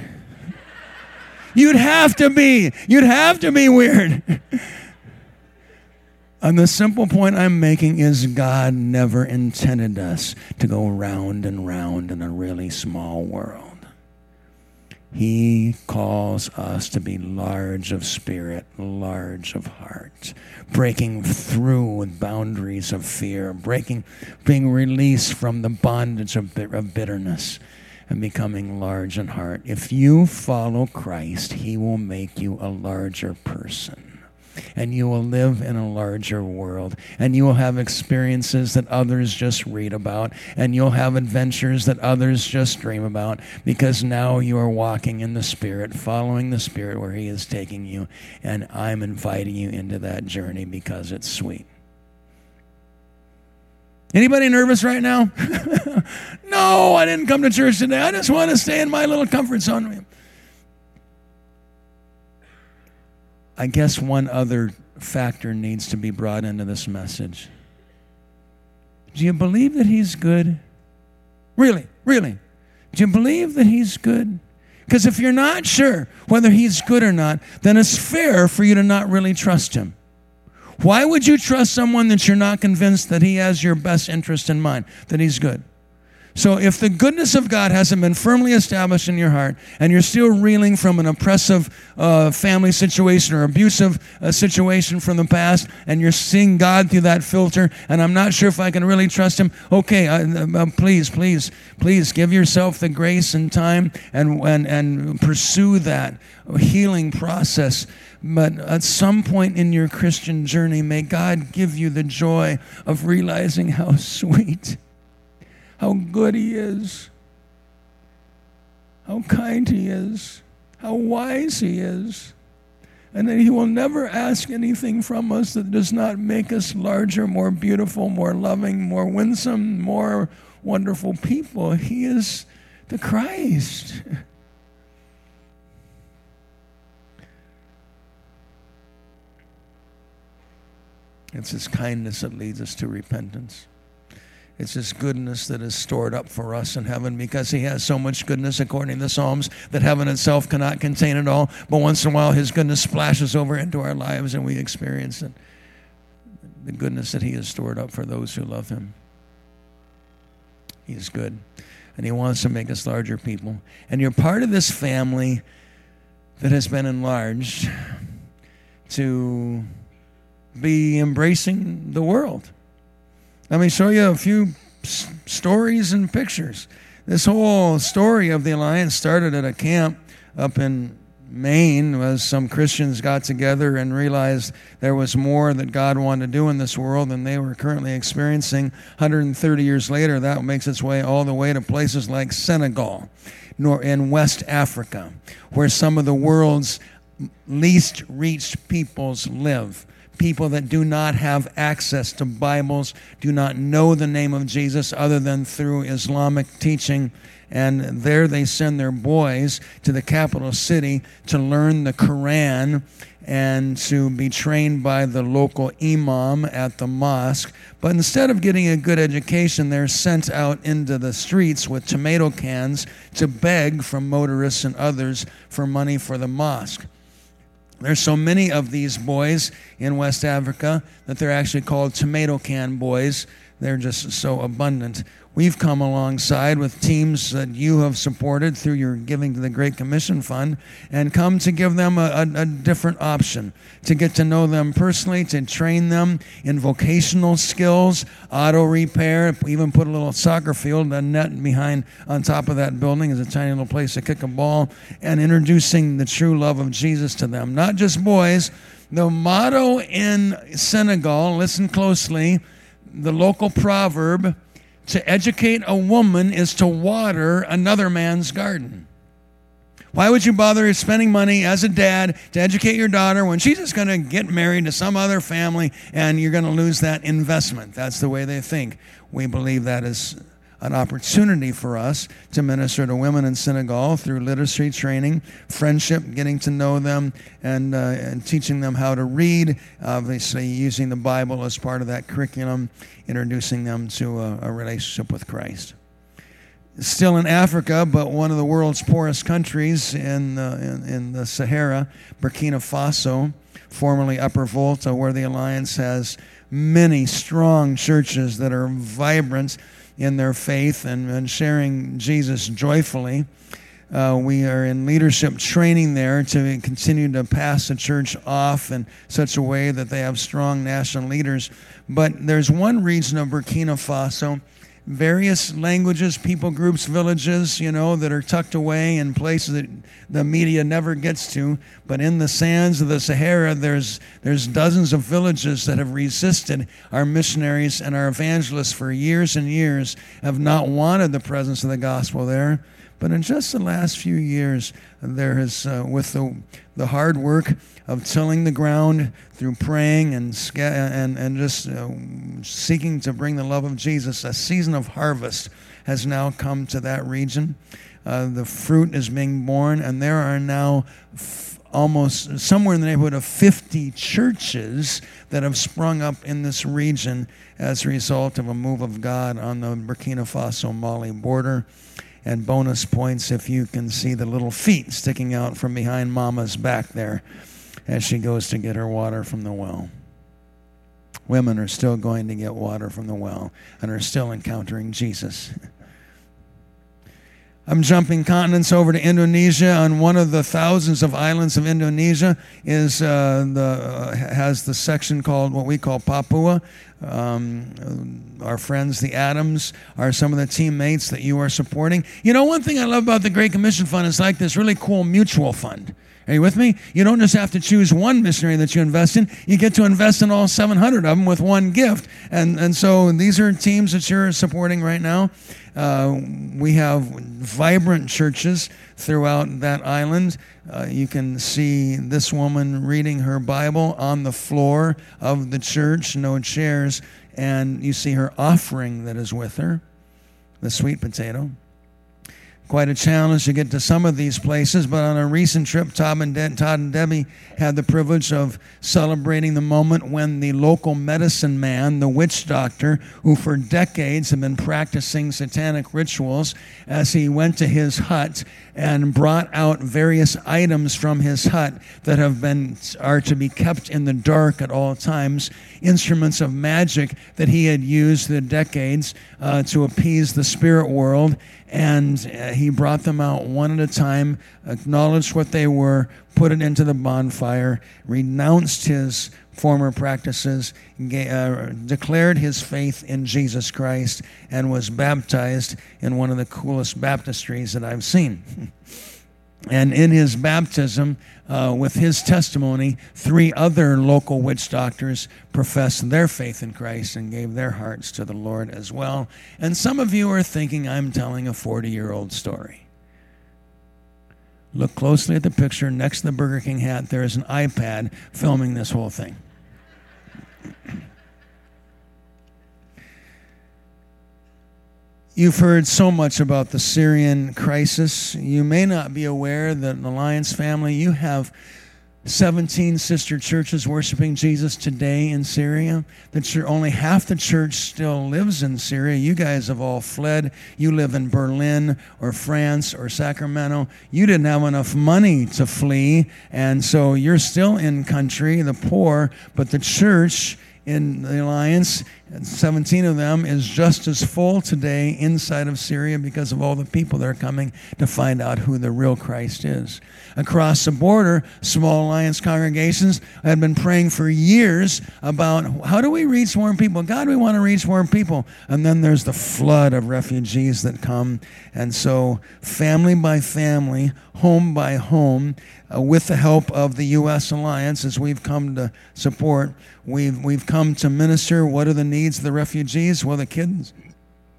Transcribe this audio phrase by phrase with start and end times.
[1.53, 2.71] You'd have to be.
[2.87, 4.23] You'd have to be weird.
[6.41, 11.67] and the simple point I'm making is God never intended us to go round and
[11.67, 13.68] round in a really small world.
[15.13, 20.33] He calls us to be large of spirit, large of heart,
[20.71, 24.03] breaking through with boundaries of fear, breaking,
[24.45, 27.59] being released from the bondage of, of bitterness,
[28.09, 29.61] and becoming large in heart.
[29.65, 34.08] If you follow Christ, He will make you a larger person
[34.75, 39.33] and you will live in a larger world and you will have experiences that others
[39.33, 44.57] just read about and you'll have adventures that others just dream about because now you
[44.57, 48.07] are walking in the spirit following the spirit where he is taking you
[48.43, 51.65] and i'm inviting you into that journey because it's sweet
[54.13, 55.29] Anybody nervous right now?
[56.45, 58.01] no, I didn't come to church today.
[58.01, 60.05] I just want to stay in my little comfort zone.
[63.59, 67.49] I guess one other factor needs to be brought into this message.
[69.13, 70.61] Do you believe that he's good?
[71.57, 72.37] Really, really.
[72.93, 74.39] Do you believe that he's good?
[74.85, 78.75] Because if you're not sure whether he's good or not, then it's fair for you
[78.75, 79.93] to not really trust him.
[80.81, 84.49] Why would you trust someone that you're not convinced that he has your best interest
[84.49, 85.63] in mind, that he's good?
[86.35, 90.01] So, if the goodness of God hasn't been firmly established in your heart and you're
[90.01, 95.67] still reeling from an oppressive uh, family situation or abusive uh, situation from the past
[95.87, 99.07] and you're seeing God through that filter, and I'm not sure if I can really
[99.07, 104.41] trust Him, okay, uh, uh, please, please, please give yourself the grace and time and,
[104.41, 106.15] and, and pursue that
[106.57, 107.87] healing process.
[108.21, 113.05] But at some point in your Christian journey, may God give you the joy of
[113.05, 114.77] realizing how sweet
[115.79, 117.09] how good He is,
[119.07, 120.41] how kind He is,
[120.77, 122.33] how wise He is,
[123.13, 127.27] and that He will never ask anything from us that does not make us larger,
[127.27, 130.29] more beautiful, more loving, more winsome, more
[130.63, 131.71] wonderful people.
[131.71, 132.45] He is
[132.89, 134.03] the Christ.
[141.31, 143.67] It's His kindness that leads us to repentance.
[144.59, 147.97] It's His goodness that is stored up for us in heaven because He has so
[147.97, 151.49] much goodness, according to the Psalms, that heaven itself cannot contain it all.
[151.69, 155.21] But once in a while, His goodness splashes over into our lives and we experience
[155.21, 155.31] it.
[156.65, 158.93] The goodness that He has stored up for those who love Him.
[160.85, 161.37] He is good.
[161.95, 163.61] And He wants to make us larger people.
[163.89, 165.41] And you're part of this family
[166.41, 167.69] that has been enlarged
[168.89, 169.63] to
[170.59, 172.51] be embracing the world
[173.49, 174.49] let me show you a few
[174.83, 176.67] s- stories and pictures.
[177.05, 179.97] This whole story of the Alliance started at a camp
[180.37, 180.97] up in
[181.31, 186.31] Maine as some Christians got together and realized there was more that God wanted to
[186.31, 188.71] do in this world than they were currently experiencing.
[188.97, 193.09] 130 years later, that makes its way all the way to places like Senegal
[193.57, 195.11] nor in West Africa,
[195.51, 196.79] where some of the world's
[197.47, 199.85] least reached peoples live
[200.19, 204.93] people that do not have access to Bibles, do not know the name of Jesus
[204.93, 207.11] other than through Islamic teaching.
[207.49, 212.83] And there they send their boys to the capital city to learn the Quran
[213.25, 217.53] and to be trained by the local imam at the mosque.
[217.81, 222.29] But instead of getting a good education, they're sent out into the streets with tomato
[222.29, 226.85] cans to beg from motorists and others for money for the mosque.
[227.81, 232.75] There's so many of these boys in West Africa that they're actually called tomato can
[232.75, 233.25] boys.
[233.59, 235.03] They're just so abundant.
[235.35, 239.77] We've come alongside with teams that you have supported through your giving to the Great
[239.77, 240.57] Commission Fund
[240.91, 243.53] and come to give them a, a, a, different option,
[243.85, 249.71] to get to know them personally, to train them in vocational skills, auto repair, even
[249.71, 253.29] put a little soccer field, a net behind on top of that building is a
[253.29, 254.69] tiny little place to kick a ball,
[255.01, 257.53] and introducing the true love of Jesus to them.
[257.55, 258.51] Not just boys.
[258.91, 262.39] The motto in Senegal, listen closely,
[262.93, 264.35] the local proverb,
[264.87, 268.87] to educate a woman is to water another man's garden.
[269.91, 273.57] Why would you bother spending money as a dad to educate your daughter when she's
[273.57, 277.03] just going to get married to some other family and you're going to lose that
[277.03, 277.73] investment?
[277.73, 278.77] That's the way they think.
[279.11, 280.15] We believe that is
[280.61, 286.39] an opportunity for us to minister to women in Senegal through literacy training, friendship, getting
[286.39, 291.43] to know them, and, uh, and teaching them how to read, obviously, using the Bible
[291.43, 292.69] as part of that curriculum,
[293.07, 295.75] introducing them to a, a relationship with Christ.
[296.79, 301.25] Still in Africa, but one of the world's poorest countries in, uh, in, in the
[301.25, 301.89] Sahara,
[302.21, 303.33] Burkina Faso,
[303.69, 306.17] formerly Upper Volta, where the Alliance has
[306.51, 309.57] many strong churches that are vibrant
[309.99, 313.25] in their faith and, and sharing Jesus joyfully.
[313.93, 318.87] Uh, we are in leadership training there to continue to pass the church off in
[319.07, 321.51] such a way that they have strong national leaders.
[321.89, 324.41] But there's one region of Burkina Faso
[324.89, 329.69] various languages, people groups, villages, you know, that are tucked away in places that
[330.09, 331.59] the media never gets to.
[331.85, 336.67] But in the sands of the Sahara, there's, there's dozens of villages that have resisted
[336.91, 341.69] our missionaries and our evangelists for years and years, have not wanted the presence of
[341.69, 342.65] the gospel there.
[342.97, 344.73] But in just the last few years,
[345.03, 346.35] there has, uh, with the,
[346.75, 347.53] the hard work
[347.89, 351.89] of tilling the ground through praying and, and, and just uh,
[352.43, 355.49] seeking to bring the love of Jesus, a season of harvest
[355.85, 357.55] has now come to that region.
[358.05, 362.85] Uh, the fruit is being born, and there are now f- almost somewhere in the
[362.85, 368.47] neighborhood of 50 churches that have sprung up in this region as a result of
[368.47, 371.65] a move of God on the Burkina Faso Mali border.
[372.23, 376.55] And bonus points if you can see the little feet sticking out from behind Mama's
[376.55, 377.23] back there
[377.89, 379.89] as she goes to get her water from the well.
[381.27, 385.51] Women are still going to get water from the well and are still encountering Jesus.
[387.65, 389.71] I'm jumping continents over to Indonesia.
[389.71, 394.73] On one of the thousands of islands of Indonesia is uh, the uh, has the
[394.73, 396.61] section called what we call Papua.
[397.01, 402.03] Um, our friends, the Adams, are some of the teammates that you are supporting.
[402.23, 404.75] You know, one thing I love about the Great Commission Fund is like this really
[404.75, 405.93] cool mutual fund.
[406.29, 406.75] Are you with me?
[406.93, 409.31] You don't just have to choose one missionary that you invest in.
[409.47, 412.07] You get to invest in all 700 of them with one gift.
[412.29, 415.31] And, and so these are teams that you're supporting right now.
[415.75, 416.19] Uh,
[416.55, 420.37] we have vibrant churches throughout that island.
[420.71, 426.15] Uh, you can see this woman reading her Bible on the floor of the church,
[426.15, 427.01] no chairs,
[427.37, 429.81] and you see her offering that is with her,
[430.61, 431.49] the sweet potato
[432.69, 434.85] quite a challenge to get to some of these places.
[434.85, 437.25] But on a recent trip, Todd and, De- Todd and Debbie
[437.57, 442.99] had the privilege of celebrating the moment when the local medicine man, the witch doctor,
[443.23, 446.53] who for decades had been practicing satanic rituals,
[446.85, 448.43] as he went to his hut
[448.75, 453.89] and brought out various items from his hut that have been are to be kept
[453.89, 455.49] in the dark at all times,
[455.81, 461.35] instruments of magic that he had used the decades uh, to appease the spirit world
[461.71, 466.51] and uh, he brought them out one at a time, acknowledged what they were, put
[466.51, 474.21] it into the bonfire, renounced his former practices, uh, declared his faith in Jesus Christ,
[474.49, 478.71] and was baptized in one of the coolest baptistries that I've seen.
[479.69, 486.27] And in his baptism, uh, with his testimony, three other local witch doctors professed their
[486.27, 489.27] faith in Christ and gave their hearts to the Lord as well.
[489.59, 492.87] And some of you are thinking I'm telling a 40 year old story.
[494.73, 497.09] Look closely at the picture next to the Burger King hat.
[497.09, 499.35] There is an iPad filming this whole thing.
[505.39, 508.35] You've heard so much about the Syrian crisis.
[508.35, 511.53] You may not be aware that in the Alliance family, you have
[512.25, 516.03] 17 sister churches worshiping Jesus today in Syria.
[516.31, 519.15] That you're only half the church still lives in Syria.
[519.15, 520.51] You guys have all fled.
[520.75, 523.87] You live in Berlin or France or Sacramento.
[524.11, 529.31] You didn't have enough money to flee, and so you're still in country, the poor,
[529.55, 530.57] but the church
[530.89, 532.03] in the alliance,
[532.41, 536.85] 17 of them, is just as full today inside of Syria because of all the
[536.85, 539.99] people that are coming to find out who the real Christ is.
[540.37, 546.25] Across the border, small alliance congregations have been praying for years about how do we
[546.25, 547.01] reach more people?
[547.03, 548.45] God, we want to reach more people.
[548.67, 551.39] And then there's the flood of refugees that come.
[551.73, 555.55] And so, family by family, home by home,
[555.93, 557.51] uh, with the help of the U.S.
[557.51, 559.71] Alliance, as we've come to support,
[560.05, 561.65] we've, we've come to minister.
[561.65, 563.23] What are the needs of the refugees?
[563.23, 563.93] Well, the kids,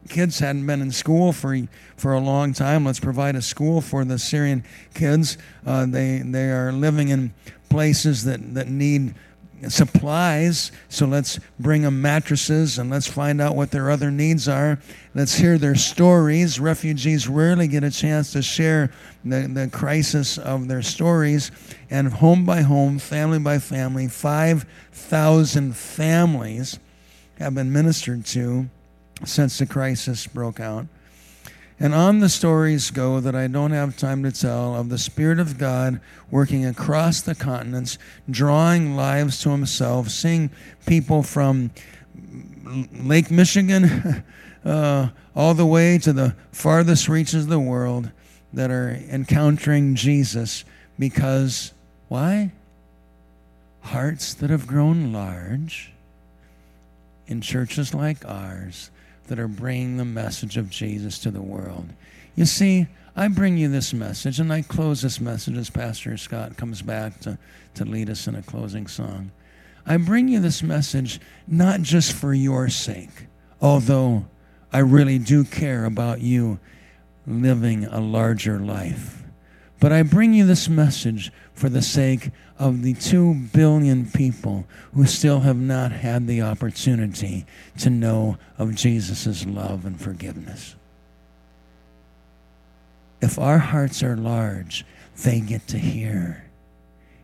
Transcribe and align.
kids 0.08 0.38
hadn't 0.38 0.66
been 0.66 0.82
in 0.82 0.90
school 0.90 1.32
for, 1.32 1.56
for 1.96 2.12
a 2.12 2.20
long 2.20 2.52
time. 2.52 2.84
Let's 2.84 3.00
provide 3.00 3.36
a 3.36 3.42
school 3.42 3.80
for 3.80 4.04
the 4.04 4.18
Syrian 4.18 4.64
kids. 4.94 5.38
Uh, 5.66 5.86
they, 5.86 6.18
they 6.24 6.50
are 6.50 6.72
living 6.72 7.08
in 7.08 7.32
places 7.68 8.24
that, 8.24 8.54
that 8.54 8.68
need 8.68 9.14
supplies. 9.68 10.72
So 10.88 11.06
let's 11.06 11.38
bring 11.58 11.82
them 11.82 12.00
mattresses 12.00 12.78
and 12.78 12.90
let's 12.90 13.06
find 13.06 13.40
out 13.40 13.56
what 13.56 13.70
their 13.70 13.90
other 13.90 14.10
needs 14.10 14.48
are. 14.48 14.78
Let's 15.14 15.34
hear 15.34 15.58
their 15.58 15.74
stories. 15.74 16.58
Refugees 16.58 17.28
rarely 17.28 17.68
get 17.68 17.84
a 17.84 17.90
chance 17.90 18.32
to 18.32 18.42
share 18.42 18.90
the, 19.24 19.48
the 19.52 19.68
crisis 19.70 20.38
of 20.38 20.68
their 20.68 20.82
stories. 20.82 21.50
And 21.90 22.08
home 22.08 22.46
by 22.46 22.62
home, 22.62 22.98
family 22.98 23.38
by 23.38 23.58
family, 23.58 24.08
5,000 24.08 25.76
families 25.76 26.78
have 27.40 27.54
been 27.54 27.72
ministered 27.72 28.24
to 28.26 28.68
since 29.24 29.58
the 29.58 29.66
crisis 29.66 30.26
broke 30.26 30.60
out. 30.60 30.86
And 31.82 31.94
on 31.94 32.20
the 32.20 32.28
stories 32.28 32.90
go 32.90 33.20
that 33.20 33.34
I 33.34 33.46
don't 33.46 33.70
have 33.70 33.96
time 33.96 34.22
to 34.24 34.30
tell 34.30 34.76
of 34.76 34.90
the 34.90 34.98
Spirit 34.98 35.40
of 35.40 35.56
God 35.56 35.98
working 36.30 36.66
across 36.66 37.22
the 37.22 37.34
continents, 37.34 37.96
drawing 38.28 38.96
lives 38.96 39.40
to 39.42 39.50
Himself, 39.50 40.10
seeing 40.10 40.50
people 40.86 41.22
from 41.22 41.70
Lake 42.92 43.30
Michigan 43.30 44.22
uh, 44.64 45.08
all 45.34 45.54
the 45.54 45.64
way 45.64 45.96
to 45.98 46.12
the 46.12 46.36
farthest 46.52 47.08
reaches 47.08 47.44
of 47.44 47.50
the 47.50 47.58
world 47.58 48.10
that 48.52 48.70
are 48.70 48.90
encountering 49.08 49.94
Jesus 49.94 50.66
because, 50.98 51.72
why? 52.08 52.52
Hearts 53.80 54.34
that 54.34 54.50
have 54.50 54.66
grown 54.66 55.14
large 55.14 55.92
in 57.30 57.40
churches 57.40 57.94
like 57.94 58.26
ours 58.26 58.90
that 59.28 59.38
are 59.38 59.48
bringing 59.48 59.96
the 59.96 60.04
message 60.04 60.56
of 60.56 60.68
Jesus 60.68 61.18
to 61.20 61.30
the 61.30 61.40
world. 61.40 61.88
You 62.34 62.44
see, 62.44 62.88
I 63.14 63.28
bring 63.28 63.56
you 63.56 63.68
this 63.68 63.94
message, 63.94 64.40
and 64.40 64.52
I 64.52 64.62
close 64.62 65.02
this 65.02 65.20
message 65.20 65.56
as 65.56 65.70
Pastor 65.70 66.16
Scott 66.16 66.56
comes 66.56 66.82
back 66.82 67.20
to, 67.20 67.38
to 67.74 67.84
lead 67.84 68.10
us 68.10 68.26
in 68.26 68.34
a 68.34 68.42
closing 68.42 68.86
song. 68.86 69.30
I 69.86 69.96
bring 69.96 70.28
you 70.28 70.40
this 70.40 70.62
message 70.62 71.20
not 71.46 71.82
just 71.82 72.12
for 72.12 72.34
your 72.34 72.68
sake, 72.68 73.26
although 73.60 74.26
I 74.72 74.78
really 74.78 75.18
do 75.18 75.44
care 75.44 75.84
about 75.84 76.20
you 76.20 76.58
living 77.26 77.84
a 77.84 78.00
larger 78.00 78.58
life. 78.58 79.22
But 79.80 79.92
I 79.92 80.02
bring 80.02 80.34
you 80.34 80.46
this 80.46 80.68
message 80.68 81.32
for 81.54 81.68
the 81.68 81.82
sake 81.82 82.30
of 82.60 82.82
the 82.82 82.92
two 82.92 83.32
billion 83.54 84.04
people 84.04 84.66
who 84.94 85.06
still 85.06 85.40
have 85.40 85.56
not 85.56 85.90
had 85.90 86.26
the 86.26 86.42
opportunity 86.42 87.46
to 87.78 87.88
know 87.88 88.36
of 88.58 88.74
Jesus' 88.74 89.46
love 89.46 89.86
and 89.86 89.98
forgiveness. 89.98 90.76
If 93.22 93.38
our 93.38 93.58
hearts 93.58 94.02
are 94.02 94.16
large, 94.16 94.84
they 95.24 95.40
get 95.40 95.66
to 95.68 95.78
hear. 95.78 96.44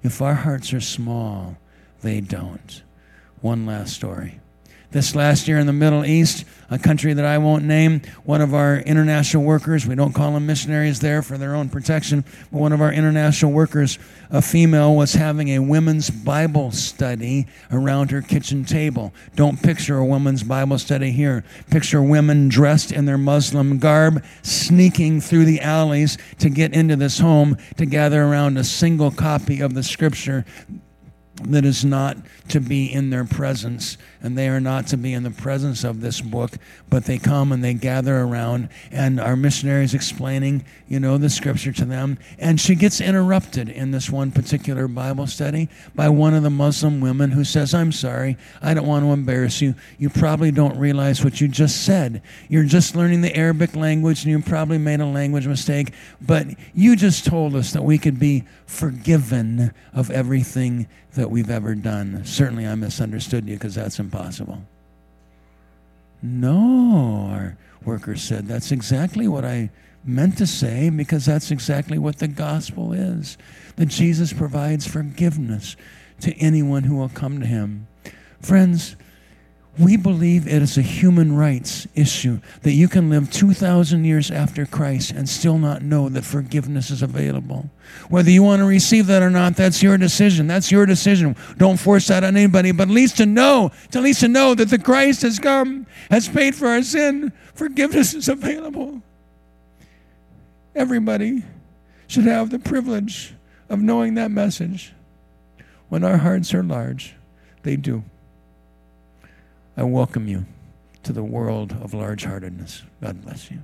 If 0.02 0.22
our 0.22 0.34
hearts 0.34 0.72
are 0.72 0.80
small, 0.80 1.58
they 2.00 2.20
don't. 2.22 2.82
One 3.42 3.66
last 3.66 3.92
story. 3.94 4.40
This 4.96 5.14
last 5.14 5.46
year 5.46 5.58
in 5.58 5.66
the 5.66 5.74
Middle 5.74 6.06
East, 6.06 6.46
a 6.70 6.78
country 6.78 7.12
that 7.12 7.26
I 7.26 7.36
won't 7.36 7.64
name, 7.64 8.00
one 8.24 8.40
of 8.40 8.54
our 8.54 8.78
international 8.78 9.42
workers, 9.42 9.86
we 9.86 9.94
don't 9.94 10.14
call 10.14 10.32
them 10.32 10.46
missionaries 10.46 11.00
there 11.00 11.20
for 11.20 11.36
their 11.36 11.54
own 11.54 11.68
protection, 11.68 12.24
but 12.50 12.58
one 12.58 12.72
of 12.72 12.80
our 12.80 12.90
international 12.90 13.52
workers, 13.52 13.98
a 14.30 14.40
female, 14.40 14.96
was 14.96 15.12
having 15.12 15.48
a 15.50 15.58
women's 15.58 16.08
Bible 16.08 16.70
study 16.70 17.46
around 17.70 18.10
her 18.10 18.22
kitchen 18.22 18.64
table. 18.64 19.12
Don't 19.34 19.62
picture 19.62 19.98
a 19.98 20.04
women's 20.06 20.42
Bible 20.42 20.78
study 20.78 21.10
here. 21.10 21.44
Picture 21.70 22.00
women 22.00 22.48
dressed 22.48 22.90
in 22.90 23.04
their 23.04 23.18
Muslim 23.18 23.76
garb, 23.76 24.24
sneaking 24.40 25.20
through 25.20 25.44
the 25.44 25.60
alleys 25.60 26.16
to 26.38 26.48
get 26.48 26.72
into 26.72 26.96
this 26.96 27.18
home 27.18 27.58
to 27.76 27.84
gather 27.84 28.22
around 28.22 28.56
a 28.56 28.64
single 28.64 29.10
copy 29.10 29.60
of 29.60 29.74
the 29.74 29.82
scripture 29.82 30.46
that 31.42 31.64
is 31.64 31.84
not 31.84 32.16
to 32.48 32.60
be 32.60 32.90
in 32.90 33.10
their 33.10 33.24
presence, 33.24 33.98
and 34.22 34.38
they 34.38 34.48
are 34.48 34.60
not 34.60 34.86
to 34.86 34.96
be 34.96 35.12
in 35.12 35.22
the 35.22 35.30
presence 35.30 35.84
of 35.84 36.00
this 36.00 36.20
book, 36.20 36.52
but 36.88 37.04
they 37.04 37.18
come 37.18 37.52
and 37.52 37.62
they 37.62 37.74
gather 37.74 38.20
around, 38.20 38.68
and 38.90 39.20
our 39.20 39.36
missionaries 39.36 39.92
explaining, 39.92 40.64
you 40.88 40.98
know, 40.98 41.18
the 41.18 41.28
scripture 41.28 41.72
to 41.72 41.84
them. 41.84 42.18
And 42.38 42.60
she 42.60 42.74
gets 42.74 43.00
interrupted 43.00 43.68
in 43.68 43.90
this 43.90 44.08
one 44.08 44.30
particular 44.30 44.88
Bible 44.88 45.26
study 45.26 45.68
by 45.94 46.08
one 46.08 46.34
of 46.34 46.42
the 46.42 46.50
Muslim 46.50 47.00
women 47.00 47.32
who 47.32 47.44
says, 47.44 47.74
I'm 47.74 47.92
sorry, 47.92 48.38
I 48.62 48.72
don't 48.72 48.86
want 48.86 49.04
to 49.04 49.12
embarrass 49.12 49.60
you. 49.60 49.74
You 49.98 50.08
probably 50.08 50.50
don't 50.50 50.78
realize 50.78 51.22
what 51.22 51.40
you 51.40 51.48
just 51.48 51.84
said. 51.84 52.22
You're 52.48 52.64
just 52.64 52.96
learning 52.96 53.20
the 53.20 53.36
Arabic 53.36 53.76
language, 53.76 54.24
and 54.24 54.30
you 54.30 54.40
probably 54.40 54.78
made 54.78 55.00
a 55.00 55.06
language 55.06 55.46
mistake, 55.46 55.92
but 56.20 56.46
you 56.74 56.96
just 56.96 57.26
told 57.26 57.54
us 57.54 57.72
that 57.72 57.84
we 57.84 57.98
could 57.98 58.18
be 58.18 58.44
forgiven 58.66 59.72
of 59.92 60.10
everything 60.10 60.88
that 61.26 61.32
we've 61.32 61.50
ever 61.50 61.74
done. 61.74 62.24
Certainly, 62.24 62.68
I 62.68 62.76
misunderstood 62.76 63.48
you 63.48 63.56
because 63.56 63.74
that's 63.74 63.98
impossible. 63.98 64.62
No, 66.22 67.30
our 67.32 67.58
worker 67.84 68.14
said, 68.14 68.46
that's 68.46 68.70
exactly 68.70 69.26
what 69.26 69.44
I 69.44 69.70
meant 70.04 70.38
to 70.38 70.46
say 70.46 70.88
because 70.88 71.26
that's 71.26 71.50
exactly 71.50 71.98
what 71.98 72.20
the 72.20 72.28
gospel 72.28 72.92
is 72.92 73.36
that 73.74 73.86
Jesus 73.86 74.32
provides 74.32 74.86
forgiveness 74.86 75.74
to 76.20 76.32
anyone 76.34 76.84
who 76.84 76.94
will 76.94 77.08
come 77.08 77.40
to 77.40 77.46
him. 77.46 77.88
Friends, 78.40 78.94
we 79.78 79.96
believe 79.96 80.46
it 80.48 80.62
is 80.62 80.78
a 80.78 80.82
human 80.82 81.36
rights 81.36 81.86
issue 81.94 82.40
that 82.62 82.72
you 82.72 82.88
can 82.88 83.10
live 83.10 83.30
2,000 83.30 84.04
years 84.04 84.30
after 84.30 84.64
Christ 84.64 85.10
and 85.10 85.28
still 85.28 85.58
not 85.58 85.82
know 85.82 86.08
that 86.08 86.24
forgiveness 86.24 86.90
is 86.90 87.02
available. 87.02 87.68
Whether 88.08 88.30
you 88.30 88.42
want 88.42 88.60
to 88.60 88.66
receive 88.66 89.06
that 89.08 89.22
or 89.22 89.28
not, 89.30 89.54
that's 89.54 89.82
your 89.82 89.98
decision. 89.98 90.46
That's 90.46 90.70
your 90.70 90.86
decision. 90.86 91.36
Don't 91.58 91.76
force 91.78 92.06
that 92.08 92.24
on 92.24 92.36
anybody, 92.36 92.72
but 92.72 92.88
at 92.88 92.94
least 92.94 93.18
to 93.18 93.26
know, 93.26 93.70
to 93.90 93.98
at 93.98 94.04
least 94.04 94.20
to 94.20 94.28
know 94.28 94.54
that 94.54 94.70
the 94.70 94.78
Christ 94.78 95.22
has 95.22 95.38
come, 95.38 95.86
has 96.10 96.26
paid 96.26 96.54
for 96.54 96.68
our 96.68 96.82
sin. 96.82 97.32
Forgiveness 97.54 98.14
is 98.14 98.28
available. 98.28 99.02
Everybody 100.74 101.42
should 102.06 102.24
have 102.24 102.48
the 102.50 102.58
privilege 102.58 103.34
of 103.68 103.80
knowing 103.80 104.14
that 104.14 104.30
message. 104.30 104.92
When 105.88 106.02
our 106.02 106.16
hearts 106.16 106.54
are 106.54 106.62
large, 106.62 107.14
they 107.62 107.76
do. 107.76 108.04
I 109.78 109.82
welcome 109.82 110.26
you 110.26 110.46
to 111.02 111.12
the 111.12 111.22
world 111.22 111.76
of 111.82 111.92
large 111.92 112.24
heartedness. 112.24 112.82
God 113.02 113.20
bless 113.20 113.50
you. 113.50 113.62